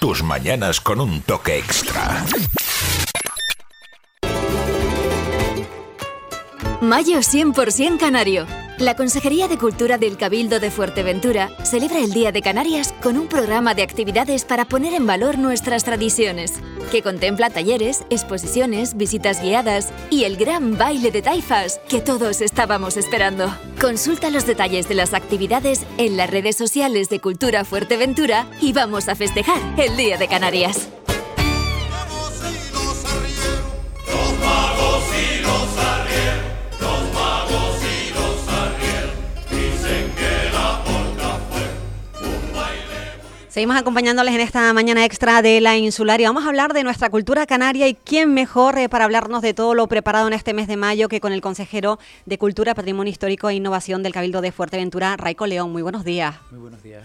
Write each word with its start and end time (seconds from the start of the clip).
Tus 0.00 0.22
mañanas 0.22 0.80
con 0.80 0.98
un 0.98 1.20
toque 1.20 1.58
extra. 1.58 2.24
Mayo 6.80 7.18
100% 7.18 7.98
Canario. 7.98 8.46
La 8.80 8.96
Consejería 8.96 9.46
de 9.46 9.58
Cultura 9.58 9.98
del 9.98 10.16
Cabildo 10.16 10.58
de 10.58 10.70
Fuerteventura 10.70 11.50
celebra 11.64 11.98
el 11.98 12.14
Día 12.14 12.32
de 12.32 12.40
Canarias 12.40 12.94
con 13.02 13.18
un 13.18 13.28
programa 13.28 13.74
de 13.74 13.82
actividades 13.82 14.46
para 14.46 14.64
poner 14.64 14.94
en 14.94 15.06
valor 15.06 15.36
nuestras 15.36 15.84
tradiciones, 15.84 16.54
que 16.90 17.02
contempla 17.02 17.50
talleres, 17.50 18.06
exposiciones, 18.08 18.96
visitas 18.96 19.42
guiadas 19.42 19.92
y 20.08 20.24
el 20.24 20.38
gran 20.38 20.78
baile 20.78 21.10
de 21.10 21.20
taifas 21.20 21.78
que 21.90 22.00
todos 22.00 22.40
estábamos 22.40 22.96
esperando. 22.96 23.54
Consulta 23.78 24.30
los 24.30 24.46
detalles 24.46 24.88
de 24.88 24.94
las 24.94 25.12
actividades 25.12 25.82
en 25.98 26.16
las 26.16 26.30
redes 26.30 26.56
sociales 26.56 27.10
de 27.10 27.20
Cultura 27.20 27.66
Fuerteventura 27.66 28.46
y 28.62 28.72
vamos 28.72 29.10
a 29.10 29.14
festejar 29.14 29.60
el 29.76 29.94
Día 29.98 30.16
de 30.16 30.26
Canarias. 30.26 30.88
Seguimos 43.60 43.76
acompañándoles 43.76 44.34
en 44.34 44.40
esta 44.40 44.72
mañana 44.72 45.04
extra 45.04 45.42
de 45.42 45.60
la 45.60 45.76
insular 45.76 46.18
y 46.18 46.24
vamos 46.24 46.46
a 46.46 46.48
hablar 46.48 46.72
de 46.72 46.82
nuestra 46.82 47.10
cultura 47.10 47.44
canaria 47.44 47.88
y 47.88 47.94
quién 47.94 48.32
mejor 48.32 48.78
eh, 48.78 48.88
para 48.88 49.04
hablarnos 49.04 49.42
de 49.42 49.52
todo 49.52 49.74
lo 49.74 49.86
preparado 49.86 50.26
en 50.28 50.32
este 50.32 50.54
mes 50.54 50.66
de 50.66 50.78
mayo 50.78 51.08
que 51.08 51.20
con 51.20 51.34
el 51.34 51.42
consejero 51.42 51.98
de 52.24 52.38
Cultura, 52.38 52.74
Patrimonio 52.74 53.10
Histórico 53.10 53.50
e 53.50 53.56
Innovación 53.56 54.02
del 54.02 54.14
Cabildo 54.14 54.40
de 54.40 54.50
Fuerteventura, 54.50 55.14
Raico 55.18 55.46
León. 55.46 55.72
Muy 55.72 55.82
buenos 55.82 56.04
días. 56.04 56.36
Muy 56.50 56.60
buenos 56.60 56.82
días. 56.82 57.02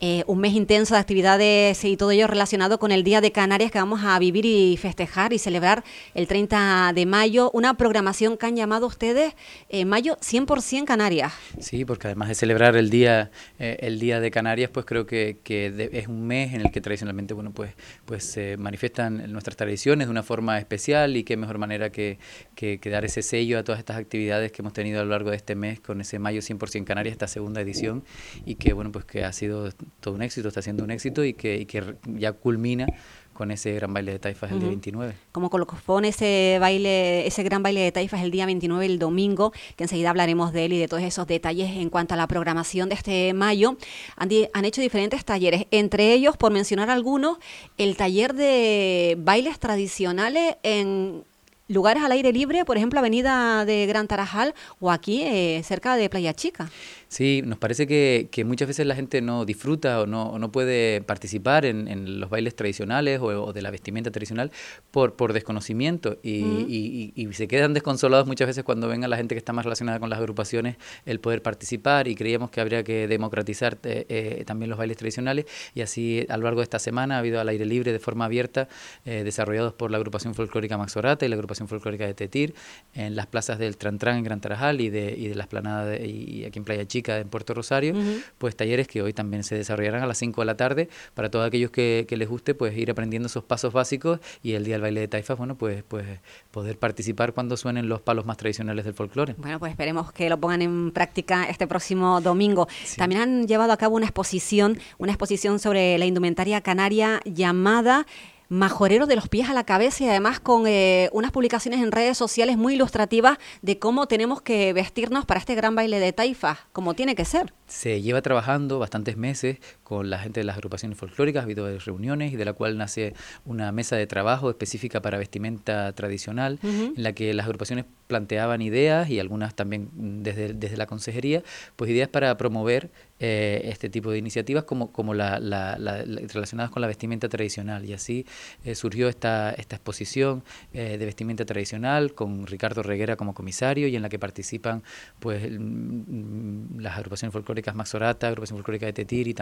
Eh, 0.00 0.24
un 0.26 0.38
mes 0.40 0.52
intenso 0.54 0.94
de 0.94 1.00
actividades 1.00 1.84
y 1.84 1.96
todo 1.96 2.10
ello 2.10 2.26
relacionado 2.26 2.78
con 2.78 2.92
el 2.92 3.04
Día 3.04 3.20
de 3.20 3.32
Canarias 3.32 3.70
que 3.70 3.78
vamos 3.78 4.02
a 4.04 4.18
vivir 4.18 4.44
y 4.44 4.76
festejar 4.76 5.32
y 5.32 5.38
celebrar 5.38 5.84
el 6.14 6.26
30 6.26 6.92
de 6.94 7.06
mayo. 7.06 7.50
Una 7.52 7.74
programación 7.74 8.36
que 8.36 8.46
han 8.46 8.56
llamado 8.56 8.86
ustedes 8.86 9.34
eh, 9.68 9.84
Mayo 9.84 10.16
100% 10.16 10.84
Canarias. 10.84 11.32
Sí, 11.58 11.84
porque 11.84 12.08
además 12.08 12.28
de 12.28 12.34
celebrar 12.34 12.76
el 12.76 12.90
Día, 12.90 13.30
eh, 13.58 13.78
el 13.80 13.98
día 13.98 14.20
de 14.20 14.30
Canarias, 14.30 14.70
pues 14.70 14.84
creo 14.86 15.06
que, 15.06 15.38
es 15.44 16.08
un 16.08 16.26
mes 16.26 16.54
en 16.54 16.62
el 16.62 16.70
que 16.70 16.80
tradicionalmente 16.80 17.34
bueno, 17.34 17.52
pues, 17.52 17.72
pues 18.04 18.24
se 18.24 18.56
manifiestan 18.56 19.32
nuestras 19.32 19.56
tradiciones 19.56 20.06
de 20.06 20.10
una 20.10 20.22
forma 20.22 20.58
especial 20.58 21.16
y 21.16 21.24
qué 21.24 21.36
mejor 21.36 21.58
manera 21.58 21.90
que, 21.90 22.18
que, 22.54 22.78
dar 22.84 23.04
ese 23.04 23.22
sello 23.22 23.58
a 23.58 23.64
todas 23.64 23.78
estas 23.78 23.96
actividades 23.96 24.52
que 24.52 24.62
hemos 24.62 24.72
tenido 24.72 25.00
a 25.00 25.04
lo 25.04 25.10
largo 25.10 25.30
de 25.30 25.36
este 25.36 25.54
mes 25.54 25.80
con 25.80 26.00
ese 26.00 26.18
Mayo 26.18 26.40
100% 26.40 26.84
Canarias, 26.84 27.12
esta 27.12 27.28
segunda 27.28 27.60
edición 27.60 28.04
y 28.44 28.56
que 28.56 28.72
bueno 28.72 28.92
pues 28.92 29.04
que 29.04 29.24
ha 29.24 29.32
sido 29.32 29.68
todo 30.00 30.14
un 30.14 30.22
éxito, 30.22 30.48
está 30.48 30.62
siendo 30.62 30.84
un 30.84 30.90
éxito 30.90 31.24
y 31.24 31.34
que, 31.34 31.66
que 31.66 31.96
ya 32.06 32.32
culmina 32.32 32.86
con 33.34 33.50
ese 33.50 33.74
gran 33.74 33.92
baile 33.92 34.12
de 34.12 34.18
taifas 34.18 34.52
el 34.52 34.60
día 34.60 34.68
29. 34.68 35.14
Como 35.32 35.50
colofón 35.50 36.04
ese 36.04 36.56
baile, 36.60 37.26
ese 37.26 37.42
gran 37.42 37.62
baile 37.62 37.80
de 37.80 37.92
taifas 37.92 38.22
el 38.22 38.30
día 38.30 38.46
29, 38.46 38.86
el 38.86 38.98
domingo, 38.98 39.52
que 39.76 39.84
enseguida 39.84 40.10
hablaremos 40.10 40.52
de 40.52 40.64
él 40.64 40.72
y 40.72 40.78
de 40.78 40.88
todos 40.88 41.02
esos 41.02 41.26
detalles 41.26 41.76
en 41.76 41.90
cuanto 41.90 42.14
a 42.14 42.16
la 42.16 42.26
programación 42.26 42.88
de 42.88 42.94
este 42.94 43.34
mayo. 43.34 43.76
Han, 44.16 44.30
han 44.52 44.64
hecho 44.64 44.80
diferentes 44.80 45.24
talleres, 45.24 45.66
entre 45.70 46.12
ellos, 46.14 46.36
por 46.36 46.52
mencionar 46.52 46.88
algunos, 46.88 47.38
el 47.76 47.96
taller 47.96 48.34
de 48.34 49.16
bailes 49.18 49.58
tradicionales 49.58 50.56
en 50.62 51.24
lugares 51.68 52.02
al 52.02 52.12
aire 52.12 52.32
libre, 52.32 52.64
por 52.64 52.76
ejemplo, 52.76 52.98
Avenida 52.98 53.64
de 53.64 53.86
Gran 53.86 54.06
Tarajal 54.06 54.54
o 54.80 54.90
aquí 54.90 55.22
eh, 55.22 55.62
cerca 55.64 55.96
de 55.96 56.10
Playa 56.10 56.34
Chica. 56.34 56.70
Sí, 57.14 57.42
nos 57.46 57.58
parece 57.58 57.86
que, 57.86 58.26
que, 58.32 58.44
muchas 58.44 58.66
veces 58.66 58.88
la 58.88 58.96
gente 58.96 59.20
no 59.20 59.44
disfruta 59.44 60.00
o 60.00 60.06
no, 60.06 60.36
no 60.36 60.50
puede 60.50 61.00
participar 61.00 61.64
en, 61.64 61.86
en, 61.86 62.18
los 62.18 62.28
bailes 62.28 62.56
tradicionales 62.56 63.20
o, 63.22 63.52
de 63.52 63.62
la 63.62 63.70
vestimenta 63.70 64.10
tradicional 64.10 64.50
por, 64.90 65.14
por 65.14 65.32
desconocimiento 65.32 66.18
y, 66.24 66.40
y, 66.40 67.12
y, 67.14 67.32
se 67.34 67.46
quedan 67.46 67.72
desconsolados 67.72 68.26
muchas 68.26 68.48
veces 68.48 68.64
cuando 68.64 68.88
ven 68.88 69.04
a 69.04 69.06
la 69.06 69.16
gente 69.16 69.36
que 69.36 69.38
está 69.38 69.52
más 69.52 69.64
relacionada 69.64 70.00
con 70.00 70.10
las 70.10 70.18
agrupaciones 70.18 70.76
el 71.06 71.20
poder 71.20 71.40
participar 71.40 72.08
y 72.08 72.16
creíamos 72.16 72.50
que 72.50 72.60
habría 72.60 72.82
que 72.82 73.06
democratizar 73.06 73.78
eh, 73.84 74.06
eh, 74.08 74.44
también 74.44 74.70
los 74.70 74.78
bailes 74.80 74.96
tradicionales 74.96 75.44
y 75.72 75.82
así 75.82 76.26
a 76.28 76.36
lo 76.36 76.42
largo 76.42 76.62
de 76.62 76.64
esta 76.64 76.80
semana 76.80 77.14
ha 77.14 77.18
habido 77.20 77.40
al 77.40 77.48
aire 77.48 77.64
libre 77.64 77.92
de 77.92 78.00
forma 78.00 78.24
abierta 78.24 78.66
eh, 79.04 79.22
desarrollados 79.22 79.72
por 79.72 79.92
la 79.92 79.98
agrupación 79.98 80.34
folclórica 80.34 80.76
Maxorata 80.78 81.24
y 81.24 81.28
la 81.28 81.36
agrupación 81.36 81.68
folclórica 81.68 82.06
de 82.06 82.14
Tetir 82.14 82.56
en 82.92 83.14
las 83.14 83.28
plazas 83.28 83.60
del 83.60 83.76
Trantrán 83.76 84.16
en 84.16 84.24
Gran 84.24 84.40
Tarajal 84.40 84.80
y 84.80 84.90
de, 84.90 85.14
y 85.16 85.28
de 85.28 85.36
la 85.36 85.44
esplanada 85.44 85.96
y 85.96 86.44
aquí 86.44 86.58
en 86.58 86.64
Playa 86.64 86.84
Chica 86.88 87.03
en 87.06 87.28
Puerto 87.28 87.54
Rosario, 87.54 87.94
pues 88.38 88.56
talleres 88.56 88.88
que 88.88 89.02
hoy 89.02 89.12
también 89.12 89.44
se 89.44 89.56
desarrollarán 89.56 90.02
a 90.02 90.06
las 90.06 90.18
5 90.18 90.40
de 90.40 90.44
la 90.46 90.56
tarde 90.56 90.88
para 91.14 91.30
todos 91.30 91.46
aquellos 91.46 91.70
que, 91.70 92.06
les 92.14 92.28
guste 92.28 92.54
pues 92.54 92.76
ir 92.76 92.90
aprendiendo 92.90 93.26
esos 93.26 93.42
pasos 93.42 93.72
básicos 93.72 94.20
y 94.42 94.52
el 94.52 94.64
día 94.64 94.74
del 94.74 94.82
baile 94.82 95.00
de 95.00 95.08
taifas, 95.08 95.36
bueno, 95.36 95.56
pues, 95.56 95.82
pues 95.82 96.06
poder 96.52 96.78
participar 96.78 97.32
cuando 97.32 97.56
suenen 97.56 97.88
los 97.88 98.00
palos 98.00 98.24
más 98.24 98.36
tradicionales 98.36 98.84
del 98.84 98.94
folclore. 98.94 99.34
Bueno, 99.38 99.58
pues 99.58 99.70
esperemos 99.70 100.12
que 100.12 100.28
lo 100.28 100.38
pongan 100.38 100.62
en 100.62 100.92
práctica 100.92 101.44
este 101.44 101.66
próximo 101.66 102.20
domingo. 102.20 102.68
También 102.96 103.20
han 103.20 103.46
llevado 103.48 103.72
a 103.72 103.76
cabo 103.76 103.96
una 103.96 104.06
exposición, 104.06 104.78
una 104.98 105.12
exposición 105.12 105.58
sobre 105.58 105.98
la 105.98 106.06
indumentaria 106.06 106.60
canaria 106.60 107.20
llamada 107.24 108.06
majorero 108.48 109.06
de 109.06 109.16
los 109.16 109.28
pies 109.28 109.48
a 109.48 109.54
la 109.54 109.64
cabeza 109.64 110.04
y 110.04 110.08
además 110.08 110.40
con 110.40 110.66
eh, 110.66 111.08
unas 111.12 111.32
publicaciones 111.32 111.80
en 111.80 111.92
redes 111.92 112.16
sociales 112.16 112.56
muy 112.56 112.74
ilustrativas 112.74 113.38
de 113.62 113.78
cómo 113.78 114.06
tenemos 114.06 114.42
que 114.42 114.72
vestirnos 114.72 115.24
para 115.24 115.40
este 115.40 115.54
gran 115.54 115.74
baile 115.74 115.98
de 115.98 116.12
taifa, 116.12 116.58
como 116.72 116.94
tiene 116.94 117.14
que 117.14 117.24
ser. 117.24 117.52
Se 117.66 118.02
lleva 118.02 118.22
trabajando 118.22 118.78
bastantes 118.78 119.16
meses 119.16 119.58
con 119.82 120.10
la 120.10 120.18
gente 120.18 120.40
de 120.40 120.44
las 120.44 120.56
agrupaciones 120.56 120.98
folclóricas, 120.98 121.42
ha 121.42 121.44
habido 121.44 121.78
reuniones 121.78 122.32
y 122.32 122.36
de 122.36 122.44
la 122.44 122.52
cual 122.52 122.76
nace 122.76 123.14
una 123.44 123.72
mesa 123.72 123.96
de 123.96 124.06
trabajo 124.06 124.50
específica 124.50 125.00
para 125.00 125.18
vestimenta 125.18 125.92
tradicional, 125.92 126.58
en 126.62 126.92
la 126.96 127.12
que 127.12 127.32
las 127.34 127.46
agrupaciones 127.46 127.84
planteaban 128.06 128.60
ideas 128.62 129.08
y 129.08 129.18
algunas 129.18 129.54
también 129.54 129.88
desde, 130.22 130.52
desde 130.52 130.76
la 130.76 130.86
consejería, 130.86 131.42
pues 131.76 131.90
ideas 131.90 132.08
para 132.08 132.36
promover 132.36 132.90
eh, 133.26 133.70
este 133.70 133.88
tipo 133.88 134.10
de 134.10 134.18
iniciativas 134.18 134.64
como, 134.64 134.92
como 134.92 135.14
la, 135.14 135.38
relacionadas 135.38 136.70
con 136.70 136.82
la 136.82 136.88
vestimenta 136.88 137.26
tradicional. 137.26 137.82
Y 137.86 137.94
así 137.94 138.26
eh, 138.64 138.74
surgió 138.74 139.08
esta, 139.08 139.52
esta 139.52 139.76
exposición 139.76 140.44
eh, 140.74 140.98
de 140.98 141.06
vestimenta 141.06 141.46
tradicional 141.46 142.12
con 142.14 142.46
Ricardo 142.46 142.82
Reguera 142.82 143.16
como 143.16 143.32
comisario 143.32 143.88
y 143.88 143.96
en 143.96 144.02
la 144.02 144.10
que 144.10 144.18
participan 144.18 144.82
pues 145.20 145.42
mm, 145.50 146.80
las 146.80 146.98
agrupaciones 146.98 147.32
folclóricas 147.32 147.74
Maxorata, 147.74 148.28
agrupación 148.28 148.58
folclórica 148.58 148.84
de 148.84 148.92
Tetir 148.92 149.26
y 149.26 149.32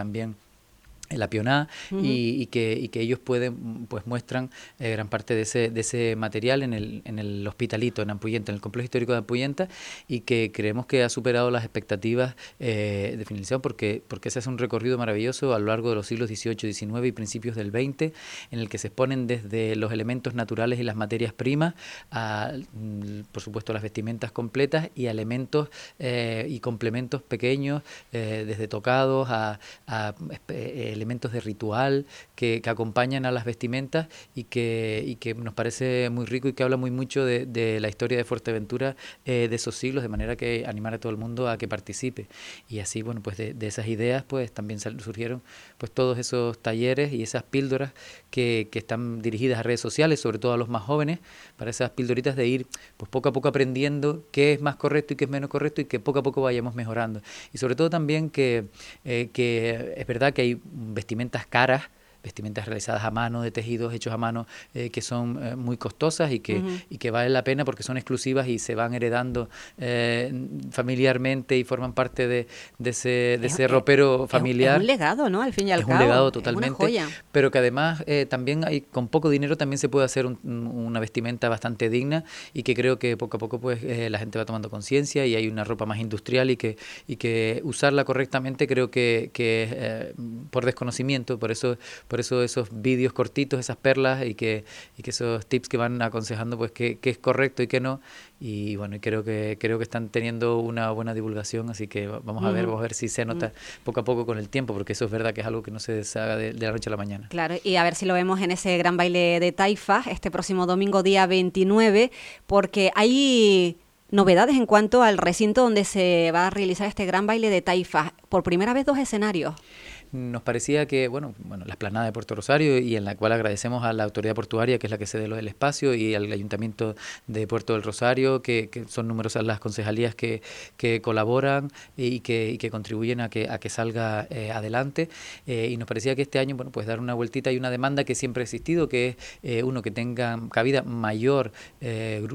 también 1.13 1.19
la 1.19 1.29
pioná 1.29 1.67
y, 1.91 2.47
que, 2.47 2.73
y 2.73 2.89
que 2.89 3.01
ellos 3.01 3.19
pueden 3.19 3.85
pues 3.87 4.05
muestran 4.07 4.49
eh, 4.79 4.91
gran 4.91 5.07
parte 5.07 5.35
de 5.35 5.41
ese, 5.41 5.69
de 5.69 5.81
ese 5.81 6.15
material 6.15 6.63
en 6.63 6.73
el, 6.73 7.01
en 7.05 7.19
el 7.19 7.47
hospitalito 7.47 8.01
en 8.01 8.09
Ampuyenta, 8.09 8.51
en 8.51 8.55
el 8.55 8.61
complejo 8.61 8.85
histórico 8.85 9.11
de 9.11 9.19
Ampuyenta 9.19 9.67
y 10.07 10.21
que 10.21 10.51
creemos 10.53 10.85
que 10.85 11.03
ha 11.03 11.09
superado 11.09 11.51
las 11.51 11.63
expectativas 11.63 12.35
eh, 12.59 13.15
de 13.17 13.25
finalización 13.25 13.61
porque, 13.61 14.01
porque 14.07 14.29
se 14.29 14.39
hace 14.39 14.49
un 14.49 14.57
recorrido 14.57 14.97
maravilloso 14.97 15.53
a 15.53 15.59
lo 15.59 15.67
largo 15.67 15.89
de 15.89 15.95
los 15.95 16.07
siglos 16.07 16.29
XVIII, 16.29 16.73
XIX 16.73 17.05
y 17.05 17.11
principios 17.11 17.55
del 17.55 17.69
XX 17.69 18.13
en 18.51 18.59
el 18.59 18.69
que 18.69 18.77
se 18.77 18.87
exponen 18.87 19.27
desde 19.27 19.75
los 19.75 19.91
elementos 19.91 20.33
naturales 20.33 20.79
y 20.79 20.83
las 20.83 20.95
materias 20.95 21.33
primas 21.33 21.75
a 22.11 22.51
mm, 22.73 23.21
por 23.31 23.41
supuesto 23.41 23.73
las 23.73 23.83
vestimentas 23.83 24.31
completas 24.31 24.89
y 24.95 25.07
a 25.07 25.11
elementos 25.11 25.69
eh, 25.99 26.47
y 26.49 26.59
complementos 26.59 27.21
pequeños 27.21 27.83
desde 28.11 28.67
tocados 28.67 29.29
a, 29.29 29.59
a 29.87 30.15
elementos 30.47 31.02
de 31.03 31.39
ritual 31.39 32.05
que, 32.35 32.61
acompañan 32.65 33.25
a 33.25 33.31
las 33.31 33.45
vestimentas 33.45 34.07
y 34.33 34.45
que, 34.45 35.03
y 35.05 35.15
que 35.17 35.35
nos 35.35 35.53
parece 35.53 36.09
muy 36.09 36.25
rico 36.25 36.47
y 36.47 36.53
que 36.53 36.63
habla 36.63 36.77
muy 36.77 36.91
mucho 36.91 37.25
de, 37.25 37.77
la 37.79 37.89
historia 37.89 38.17
de 38.17 38.23
Fuerteventura 38.23 38.95
eh, 39.25 39.47
de 39.49 39.55
esos 39.55 39.75
siglos, 39.75 40.01
de 40.01 40.09
manera 40.09 40.35
que 40.35 40.65
animar 40.67 40.93
a 40.93 40.99
todo 40.99 41.11
el 41.11 41.17
mundo 41.17 41.49
a 41.49 41.57
que 41.57 41.67
participe. 41.67 42.27
Y 42.69 42.79
así, 42.79 43.01
bueno, 43.01 43.21
pues 43.21 43.37
de, 43.37 43.55
esas 43.61 43.87
ideas 43.87 44.23
pues 44.23 44.51
también 44.51 44.79
surgieron 44.79 45.41
pues 45.77 45.91
todos 45.91 46.17
esos 46.17 46.57
talleres 46.59 47.13
y 47.13 47.21
esas 47.21 47.43
píldoras 47.43 47.91
que, 48.29 48.69
están 48.73 49.21
dirigidas 49.21 49.59
a 49.59 49.63
redes 49.63 49.79
sociales, 49.79 50.19
sobre 50.19 50.39
todo 50.39 50.53
a 50.53 50.57
los 50.57 50.67
más 50.67 50.83
jóvenes, 50.83 51.19
para 51.57 51.69
esas 51.69 51.91
píldoritas 51.91 52.35
de 52.35 52.47
ir 52.47 52.67
pues 52.97 53.09
poco 53.09 53.29
a 53.29 53.33
poco 53.33 53.47
aprendiendo 53.47 54.25
qué 54.31 54.53
es 54.53 54.61
más 54.61 54.75
correcto 54.75 55.13
y 55.13 55.17
qué 55.17 55.25
es 55.25 55.29
menos 55.29 55.49
correcto 55.49 55.81
y 55.81 55.85
que 55.85 55.99
poco 55.99 56.19
a 56.19 56.23
poco 56.23 56.41
vayamos 56.41 56.75
mejorando. 56.75 57.21
Y 57.53 57.59
sobre 57.59 57.75
todo 57.75 57.89
también 57.89 58.29
que, 58.29 58.65
eh, 59.05 59.29
que 59.31 59.93
es 59.95 60.07
verdad 60.07 60.33
que 60.33 60.41
hay 60.41 60.61
vestimentas 60.93 61.45
caras 61.45 61.83
vestimentas 62.23 62.65
realizadas 62.65 63.03
a 63.03 63.11
mano, 63.11 63.41
de 63.41 63.51
tejidos 63.51 63.93
hechos 63.93 64.13
a 64.13 64.17
mano, 64.17 64.47
eh, 64.73 64.89
que 64.89 65.01
son 65.01 65.39
eh, 65.43 65.55
muy 65.55 65.77
costosas 65.77 66.31
y 66.31 66.39
que, 66.39 66.61
y 66.89 66.97
que 66.97 67.11
valen 67.11 67.33
la 67.33 67.43
pena 67.43 67.65
porque 67.65 67.83
son 67.83 67.97
exclusivas 67.97 68.47
y 68.47 68.59
se 68.59 68.75
van 68.75 68.93
heredando 68.93 69.49
eh, 69.77 70.33
familiarmente 70.71 71.57
y 71.57 71.63
forman 71.63 71.93
parte 71.93 72.27
de, 72.27 72.47
de 72.79 72.89
ese, 72.89 73.37
de 73.39 73.47
ese 73.47 73.67
ropero 73.67 74.27
familiar. 74.27 74.75
Es 74.75 74.81
un 74.81 74.87
legado, 74.87 75.29
¿no? 75.29 75.41
Al 75.41 75.53
fin 75.53 75.67
y 75.67 75.73
al 75.73 75.81
es 75.81 75.85
cabo. 75.85 75.99
un 75.99 76.07
legado 76.07 76.31
totalmente. 76.31 77.03
Pero 77.31 77.51
que 77.51 77.57
además 77.57 78.03
también 78.29 78.65
hay, 78.65 78.81
con 78.81 79.07
poco 79.07 79.29
dinero 79.29 79.57
también 79.57 79.77
se 79.77 79.89
puede 79.89 80.05
hacer 80.05 80.25
una 80.25 80.99
vestimenta 80.99 81.49
bastante 81.49 81.89
digna 81.89 82.23
y 82.53 82.63
que 82.63 82.73
creo 82.73 82.99
que 82.99 83.17
poco 83.17 83.37
a 83.37 83.39
poco 83.39 83.59
pues 83.59 83.83
la 83.83 84.17
gente 84.17 84.39
va 84.39 84.45
tomando 84.45 84.69
conciencia 84.69 85.25
y 85.25 85.35
hay 85.35 85.47
una 85.47 85.63
ropa 85.63 85.85
más 85.85 85.99
industrial 85.99 86.49
y 86.49 86.57
que, 86.57 86.77
y 87.07 87.17
que 87.17 87.61
usarla 87.63 88.05
correctamente 88.05 88.67
creo 88.67 88.89
que, 88.89 89.29
que 89.33 90.13
por 90.51 90.65
desconocimiento, 90.65 91.37
por 91.37 91.51
eso 91.51 91.77
por 92.13 92.19
eso 92.19 92.43
esos 92.43 92.67
vídeos 92.71 93.11
cortitos, 93.11 93.59
esas 93.59 93.75
perlas 93.75 94.23
y 94.23 94.35
que, 94.35 94.65
y 94.95 95.01
que 95.01 95.09
esos 95.09 95.47
tips 95.47 95.67
que 95.67 95.77
van 95.77 95.99
aconsejando 96.03 96.59
pues 96.59 96.71
qué, 96.71 96.99
es 97.01 97.17
correcto 97.17 97.63
y 97.63 97.67
qué 97.67 97.79
no. 97.79 98.01
Y 98.39 98.75
bueno, 98.75 98.97
creo 99.01 99.23
que 99.23 99.57
creo 99.59 99.79
que 99.79 99.83
están 99.83 100.09
teniendo 100.09 100.59
una 100.59 100.91
buena 100.91 101.15
divulgación, 101.15 101.71
así 101.71 101.87
que 101.87 102.05
vamos 102.05 102.45
a 102.45 102.51
ver, 102.51 102.67
vamos 102.67 102.81
a 102.81 102.83
ver 102.83 102.93
si 102.93 103.09
se 103.09 103.25
nota 103.25 103.51
poco 103.83 104.01
a 104.01 104.03
poco 104.03 104.27
con 104.27 104.37
el 104.37 104.47
tiempo, 104.47 104.75
porque 104.75 104.93
eso 104.93 105.05
es 105.05 105.09
verdad 105.09 105.33
que 105.33 105.41
es 105.41 105.47
algo 105.47 105.63
que 105.63 105.71
no 105.71 105.79
se 105.79 105.91
deshaga 105.91 106.37
de, 106.37 106.53
de 106.53 106.65
la 106.67 106.71
noche 106.71 106.87
a 106.87 106.91
la 106.91 106.97
mañana. 106.97 107.29
Claro, 107.29 107.55
y 107.63 107.77
a 107.77 107.83
ver 107.83 107.95
si 107.95 108.05
lo 108.05 108.13
vemos 108.13 108.41
en 108.41 108.51
ese 108.51 108.77
gran 108.77 108.95
baile 108.95 109.39
de 109.39 109.51
Taifa 109.51 110.03
este 110.07 110.29
próximo 110.29 110.67
domingo 110.67 111.01
día 111.01 111.25
29, 111.25 112.11
porque 112.45 112.91
hay 112.93 113.75
novedades 114.11 114.55
en 114.55 114.67
cuanto 114.67 115.01
al 115.01 115.17
recinto 115.17 115.63
donde 115.63 115.83
se 115.83 116.29
va 116.31 116.45
a 116.45 116.49
realizar 116.51 116.87
este 116.87 117.07
gran 117.07 117.25
baile 117.25 117.49
de 117.49 117.63
Taifa. 117.63 118.13
Por 118.29 118.43
primera 118.43 118.71
vez 118.75 118.85
dos 118.85 118.99
escenarios 118.99 119.55
nos 120.13 120.43
parecía 120.43 120.85
que, 120.85 121.07
bueno, 121.07 121.33
bueno, 121.39 121.65
la 121.65 121.73
esplanada 121.73 122.05
de 122.05 122.11
Puerto 122.11 122.35
Rosario 122.35 122.77
y 122.77 122.95
en 122.95 123.03
la 123.03 123.15
cual 123.15 123.31
agradecemos 123.31 123.83
a 123.83 123.93
la 123.93 124.03
autoridad 124.03 124.35
portuaria, 124.35 124.77
que 124.77 124.85
es 124.85 124.91
la 124.91 124.99
que 124.99 125.07
cede 125.07 125.27
del 125.27 125.47
espacio, 125.47 125.95
y 125.95 126.13
al 126.13 126.31
Ayuntamiento 126.31 126.95
de 127.25 127.47
Puerto 127.47 127.73
del 127.73 127.81
Rosario, 127.81 128.43
que, 128.43 128.69
son 128.87 129.07
numerosas 129.07 129.43
las 129.43 129.59
concejalías 129.59 130.13
que, 130.13 130.43
que 130.77 131.01
colaboran 131.01 131.71
y 131.97 132.19
que, 132.19 132.51
y 132.51 132.59
que 132.59 132.69
contribuyen 132.69 133.21
a 133.21 133.29
que, 133.29 133.49
a 133.49 133.57
que 133.57 133.69
salga 133.69 134.27
eh, 134.29 134.51
adelante. 134.51 135.09
Eh, 135.47 135.69
y 135.71 135.77
nos 135.77 135.87
parecía 135.87 136.15
que 136.15 136.21
este 136.21 136.37
año, 136.37 136.55
bueno, 136.55 136.71
pues 136.71 136.85
dar 136.85 136.99
una 136.99 137.15
vueltita 137.15 137.51
y 137.51 137.57
una 137.57 137.71
demanda 137.71 138.03
que 138.03 138.13
siempre 138.13 138.41
ha 138.41 138.45
existido, 138.45 138.87
que 138.87 139.07
es 139.09 139.17
eh, 139.41 139.63
uno 139.63 139.81
que 139.81 139.89
tenga 139.89 140.39
cabida 140.51 140.83
mayor, 140.83 141.51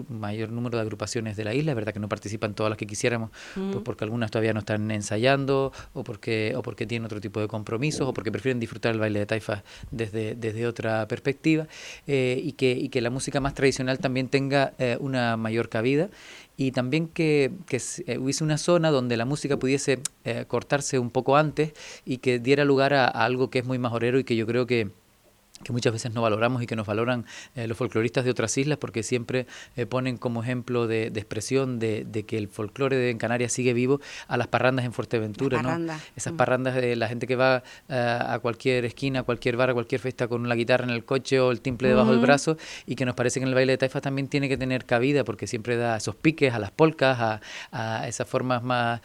mayor 0.08 0.50
número 0.50 0.78
de 0.78 0.82
agrupaciones 0.82 1.36
de 1.36 1.44
la 1.44 1.54
isla. 1.54 1.72
Es 1.72 1.76
verdad 1.76 1.92
que 1.92 2.00
no 2.00 2.08
participan 2.08 2.54
todas 2.54 2.70
las 2.70 2.76
que 2.76 2.88
quisiéramos, 2.88 3.30
pues 3.54 3.76
mm. 3.76 3.82
porque 3.84 4.02
algunas 4.02 4.32
todavía 4.32 4.52
no 4.52 4.60
están 4.60 4.90
ensayando 4.90 5.72
o 5.92 6.02
porque, 6.02 6.54
o 6.56 6.62
porque 6.62 6.84
tienen 6.84 7.06
otro 7.06 7.20
tipo 7.20 7.40
de 7.40 7.46
compromiso 7.46 7.67
compromisos 7.68 8.08
o 8.08 8.14
porque 8.14 8.32
prefieren 8.32 8.58
disfrutar 8.58 8.94
el 8.94 9.00
baile 9.00 9.18
de 9.18 9.26
taifa 9.26 9.62
desde, 9.90 10.34
desde 10.34 10.66
otra 10.66 11.06
perspectiva 11.06 11.68
eh, 12.06 12.40
y, 12.42 12.52
que, 12.52 12.72
y 12.72 12.88
que 12.88 13.02
la 13.02 13.10
música 13.10 13.40
más 13.40 13.52
tradicional 13.52 13.98
también 13.98 14.28
tenga 14.28 14.72
eh, 14.78 14.96
una 15.00 15.36
mayor 15.36 15.68
cabida. 15.68 16.08
Y 16.56 16.72
también 16.72 17.08
que, 17.08 17.52
que 17.66 17.76
eh, 18.06 18.18
hubiese 18.18 18.42
una 18.42 18.56
zona 18.56 18.90
donde 18.90 19.16
la 19.18 19.26
música 19.26 19.58
pudiese 19.58 20.00
cortarse 20.48 20.98
un 20.98 21.10
poco 21.10 21.36
antes 21.36 21.72
y 22.04 22.18
que 22.18 22.38
diera 22.38 22.64
lugar 22.64 22.94
a, 22.94 23.04
a 23.04 23.24
algo 23.24 23.50
que 23.50 23.60
es 23.60 23.64
muy 23.64 23.78
majorero 23.78 24.18
y 24.18 24.24
que 24.24 24.34
yo 24.34 24.46
creo 24.46 24.66
que 24.66 24.90
que 25.62 25.72
muchas 25.72 25.92
veces 25.92 26.12
no 26.14 26.22
valoramos 26.22 26.62
y 26.62 26.66
que 26.66 26.76
nos 26.76 26.86
valoran 26.86 27.24
eh, 27.54 27.66
los 27.66 27.76
folcloristas 27.76 28.24
de 28.24 28.30
otras 28.30 28.56
islas 28.56 28.78
porque 28.78 29.02
siempre 29.02 29.46
eh, 29.76 29.86
ponen 29.86 30.16
como 30.16 30.42
ejemplo 30.42 30.86
de, 30.86 31.06
expresión 31.06 31.78
de, 31.78 32.24
que 32.26 32.38
el 32.38 32.48
folclore 32.48 32.96
de 32.96 33.10
en 33.10 33.18
Canarias 33.18 33.52
sigue 33.52 33.72
vivo 33.72 34.00
a 34.28 34.36
las 34.36 34.46
parrandas 34.46 34.84
en 34.84 34.92
Fuerteventura, 34.92 35.62
¿no? 35.62 35.92
Esas 36.16 36.32
mm. 36.32 36.36
parrandas 36.36 36.74
de 36.74 36.96
la 36.96 37.08
gente 37.08 37.26
que 37.26 37.36
va 37.36 37.62
eh, 37.88 38.18
a 38.20 38.38
cualquier 38.38 38.84
esquina, 38.84 39.20
a 39.20 39.22
cualquier 39.22 39.56
bar, 39.56 39.70
a 39.70 39.74
cualquier 39.74 40.00
fiesta 40.00 40.28
con 40.28 40.48
la 40.48 40.54
guitarra 40.54 40.84
en 40.84 40.90
el 40.90 41.04
coche 41.04 41.40
o 41.40 41.50
el 41.50 41.60
timple 41.60 41.88
debajo 41.88 42.10
del 42.10 42.20
brazo 42.20 42.56
y 42.86 42.94
que 42.94 43.04
nos 43.04 43.14
parece 43.14 43.40
que 43.40 43.44
en 43.44 43.48
el 43.48 43.54
baile 43.54 43.72
de 43.72 43.78
taifa 43.78 44.00
también 44.00 44.28
tiene 44.28 44.48
que 44.48 44.56
tener 44.56 44.84
cabida 44.84 45.24
porque 45.24 45.46
siempre 45.46 45.76
da 45.76 45.96
esos 45.96 46.14
piques 46.14 46.54
a 46.54 46.58
las 46.58 46.70
polcas, 46.70 47.18
a, 47.20 47.40
a 47.72 48.06
esas 48.08 48.28
formas 48.28 48.62
más, 48.62 49.00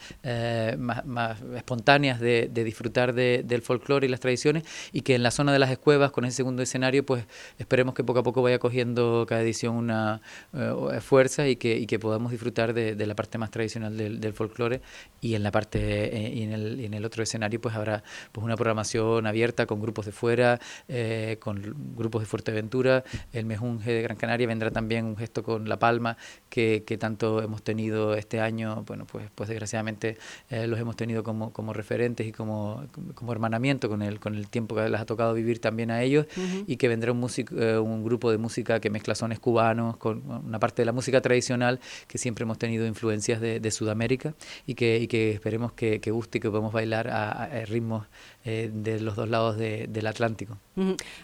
más, 0.78 1.38
espontáneas 1.56 2.20
de, 2.20 2.48
disfrutar 2.64 3.14
del 3.14 3.62
folclore 3.62 4.06
y 4.06 4.10
las 4.10 4.20
tradiciones 4.20 4.64
y 4.92 5.00
que 5.02 5.14
en 5.14 5.22
la 5.22 5.30
zona 5.30 5.52
de 5.52 5.58
las 5.58 5.70
escuevas 5.70 6.10
con 6.10 6.24
ese 6.24 6.43
segundo 6.44 6.62
escenario, 6.62 7.06
pues 7.06 7.24
esperemos 7.58 7.94
que 7.94 8.04
poco 8.04 8.18
a 8.18 8.22
poco 8.22 8.42
vaya 8.42 8.58
cogiendo 8.58 9.24
cada 9.26 9.40
edición 9.40 9.76
una 9.76 10.20
eh, 10.52 11.00
fuerza 11.00 11.48
y 11.48 11.56
que, 11.56 11.98
podamos 11.98 12.32
disfrutar 12.32 12.74
de, 12.74 13.06
la 13.06 13.14
parte 13.14 13.38
más 13.38 13.50
tradicional 13.50 13.96
del, 13.96 14.32
folclore 14.34 14.82
y 15.22 15.36
en 15.36 15.42
la 15.42 15.50
parte 15.50 15.78
eh, 15.80 16.34
y, 16.34 16.42
en 16.42 16.92
el, 16.92 17.04
otro 17.06 17.22
escenario 17.22 17.62
pues 17.62 17.74
habrá 17.74 18.02
pues 18.30 18.44
una 18.44 18.56
programación 18.56 19.26
abierta 19.26 19.64
con 19.64 19.80
grupos 19.80 20.04
de 20.04 20.12
fuera, 20.12 20.60
eh, 20.88 21.38
con 21.40 21.62
grupos 21.96 22.20
de 22.20 22.26
Fuerteventura, 22.26 23.04
el 23.32 23.46
Mejunje 23.46 23.92
de 23.92 24.02
Gran 24.02 24.18
Canaria 24.18 24.46
vendrá 24.46 24.70
también 24.70 25.06
un 25.06 25.16
gesto 25.16 25.42
con 25.42 25.66
La 25.66 25.78
Palma 25.78 26.18
que, 26.50 26.84
que 26.86 26.98
tanto 26.98 27.40
hemos 27.42 27.62
tenido 27.62 28.14
este 28.14 28.40
año, 28.40 28.84
bueno 28.86 29.06
pues 29.06 29.30
pues 29.34 29.48
desgraciadamente 29.48 30.18
los 30.50 30.78
hemos 30.78 30.96
tenido 30.96 31.22
como, 31.22 31.54
como 31.54 31.72
referentes 31.72 32.26
y 32.26 32.32
como, 32.32 32.84
como 33.14 33.32
hermanamiento 33.32 33.88
con 33.88 34.02
el, 34.02 34.20
con 34.20 34.34
el 34.34 34.48
tiempo 34.48 34.74
que 34.74 34.90
les 34.90 35.00
ha 35.00 35.06
tocado 35.06 35.32
vivir 35.32 35.60
también 35.60 35.90
a 35.90 36.02
ellos 36.02 36.26
y 36.66 36.76
que 36.76 36.88
vendrá 36.88 37.12
un, 37.12 37.18
músico, 37.18 37.54
eh, 37.56 37.78
un 37.78 38.04
grupo 38.04 38.30
de 38.30 38.38
música 38.38 38.80
que 38.80 38.90
mezcla 38.90 39.14
sones 39.14 39.38
cubanos 39.38 39.96
con 39.96 40.22
una 40.26 40.58
parte 40.58 40.82
de 40.82 40.86
la 40.86 40.92
música 40.92 41.20
tradicional 41.20 41.80
que 42.06 42.18
siempre 42.18 42.44
hemos 42.44 42.58
tenido 42.58 42.86
influencias 42.86 43.40
de, 43.40 43.60
de 43.60 43.70
Sudamérica 43.70 44.34
y 44.66 44.74
que, 44.74 44.98
y 44.98 45.06
que 45.06 45.32
esperemos 45.32 45.72
que, 45.72 46.00
que, 46.00 46.10
guste 46.10 46.38
y 46.38 46.40
que 46.40 46.50
podamos 46.50 46.72
bailar 46.72 47.08
a, 47.08 47.30
a 47.44 47.64
ritmos 47.64 48.06
eh, 48.44 48.70
de 48.72 49.00
los 49.00 49.16
dos 49.16 49.28
lados 49.28 49.56
del 49.56 50.06
Atlántico. 50.06 50.58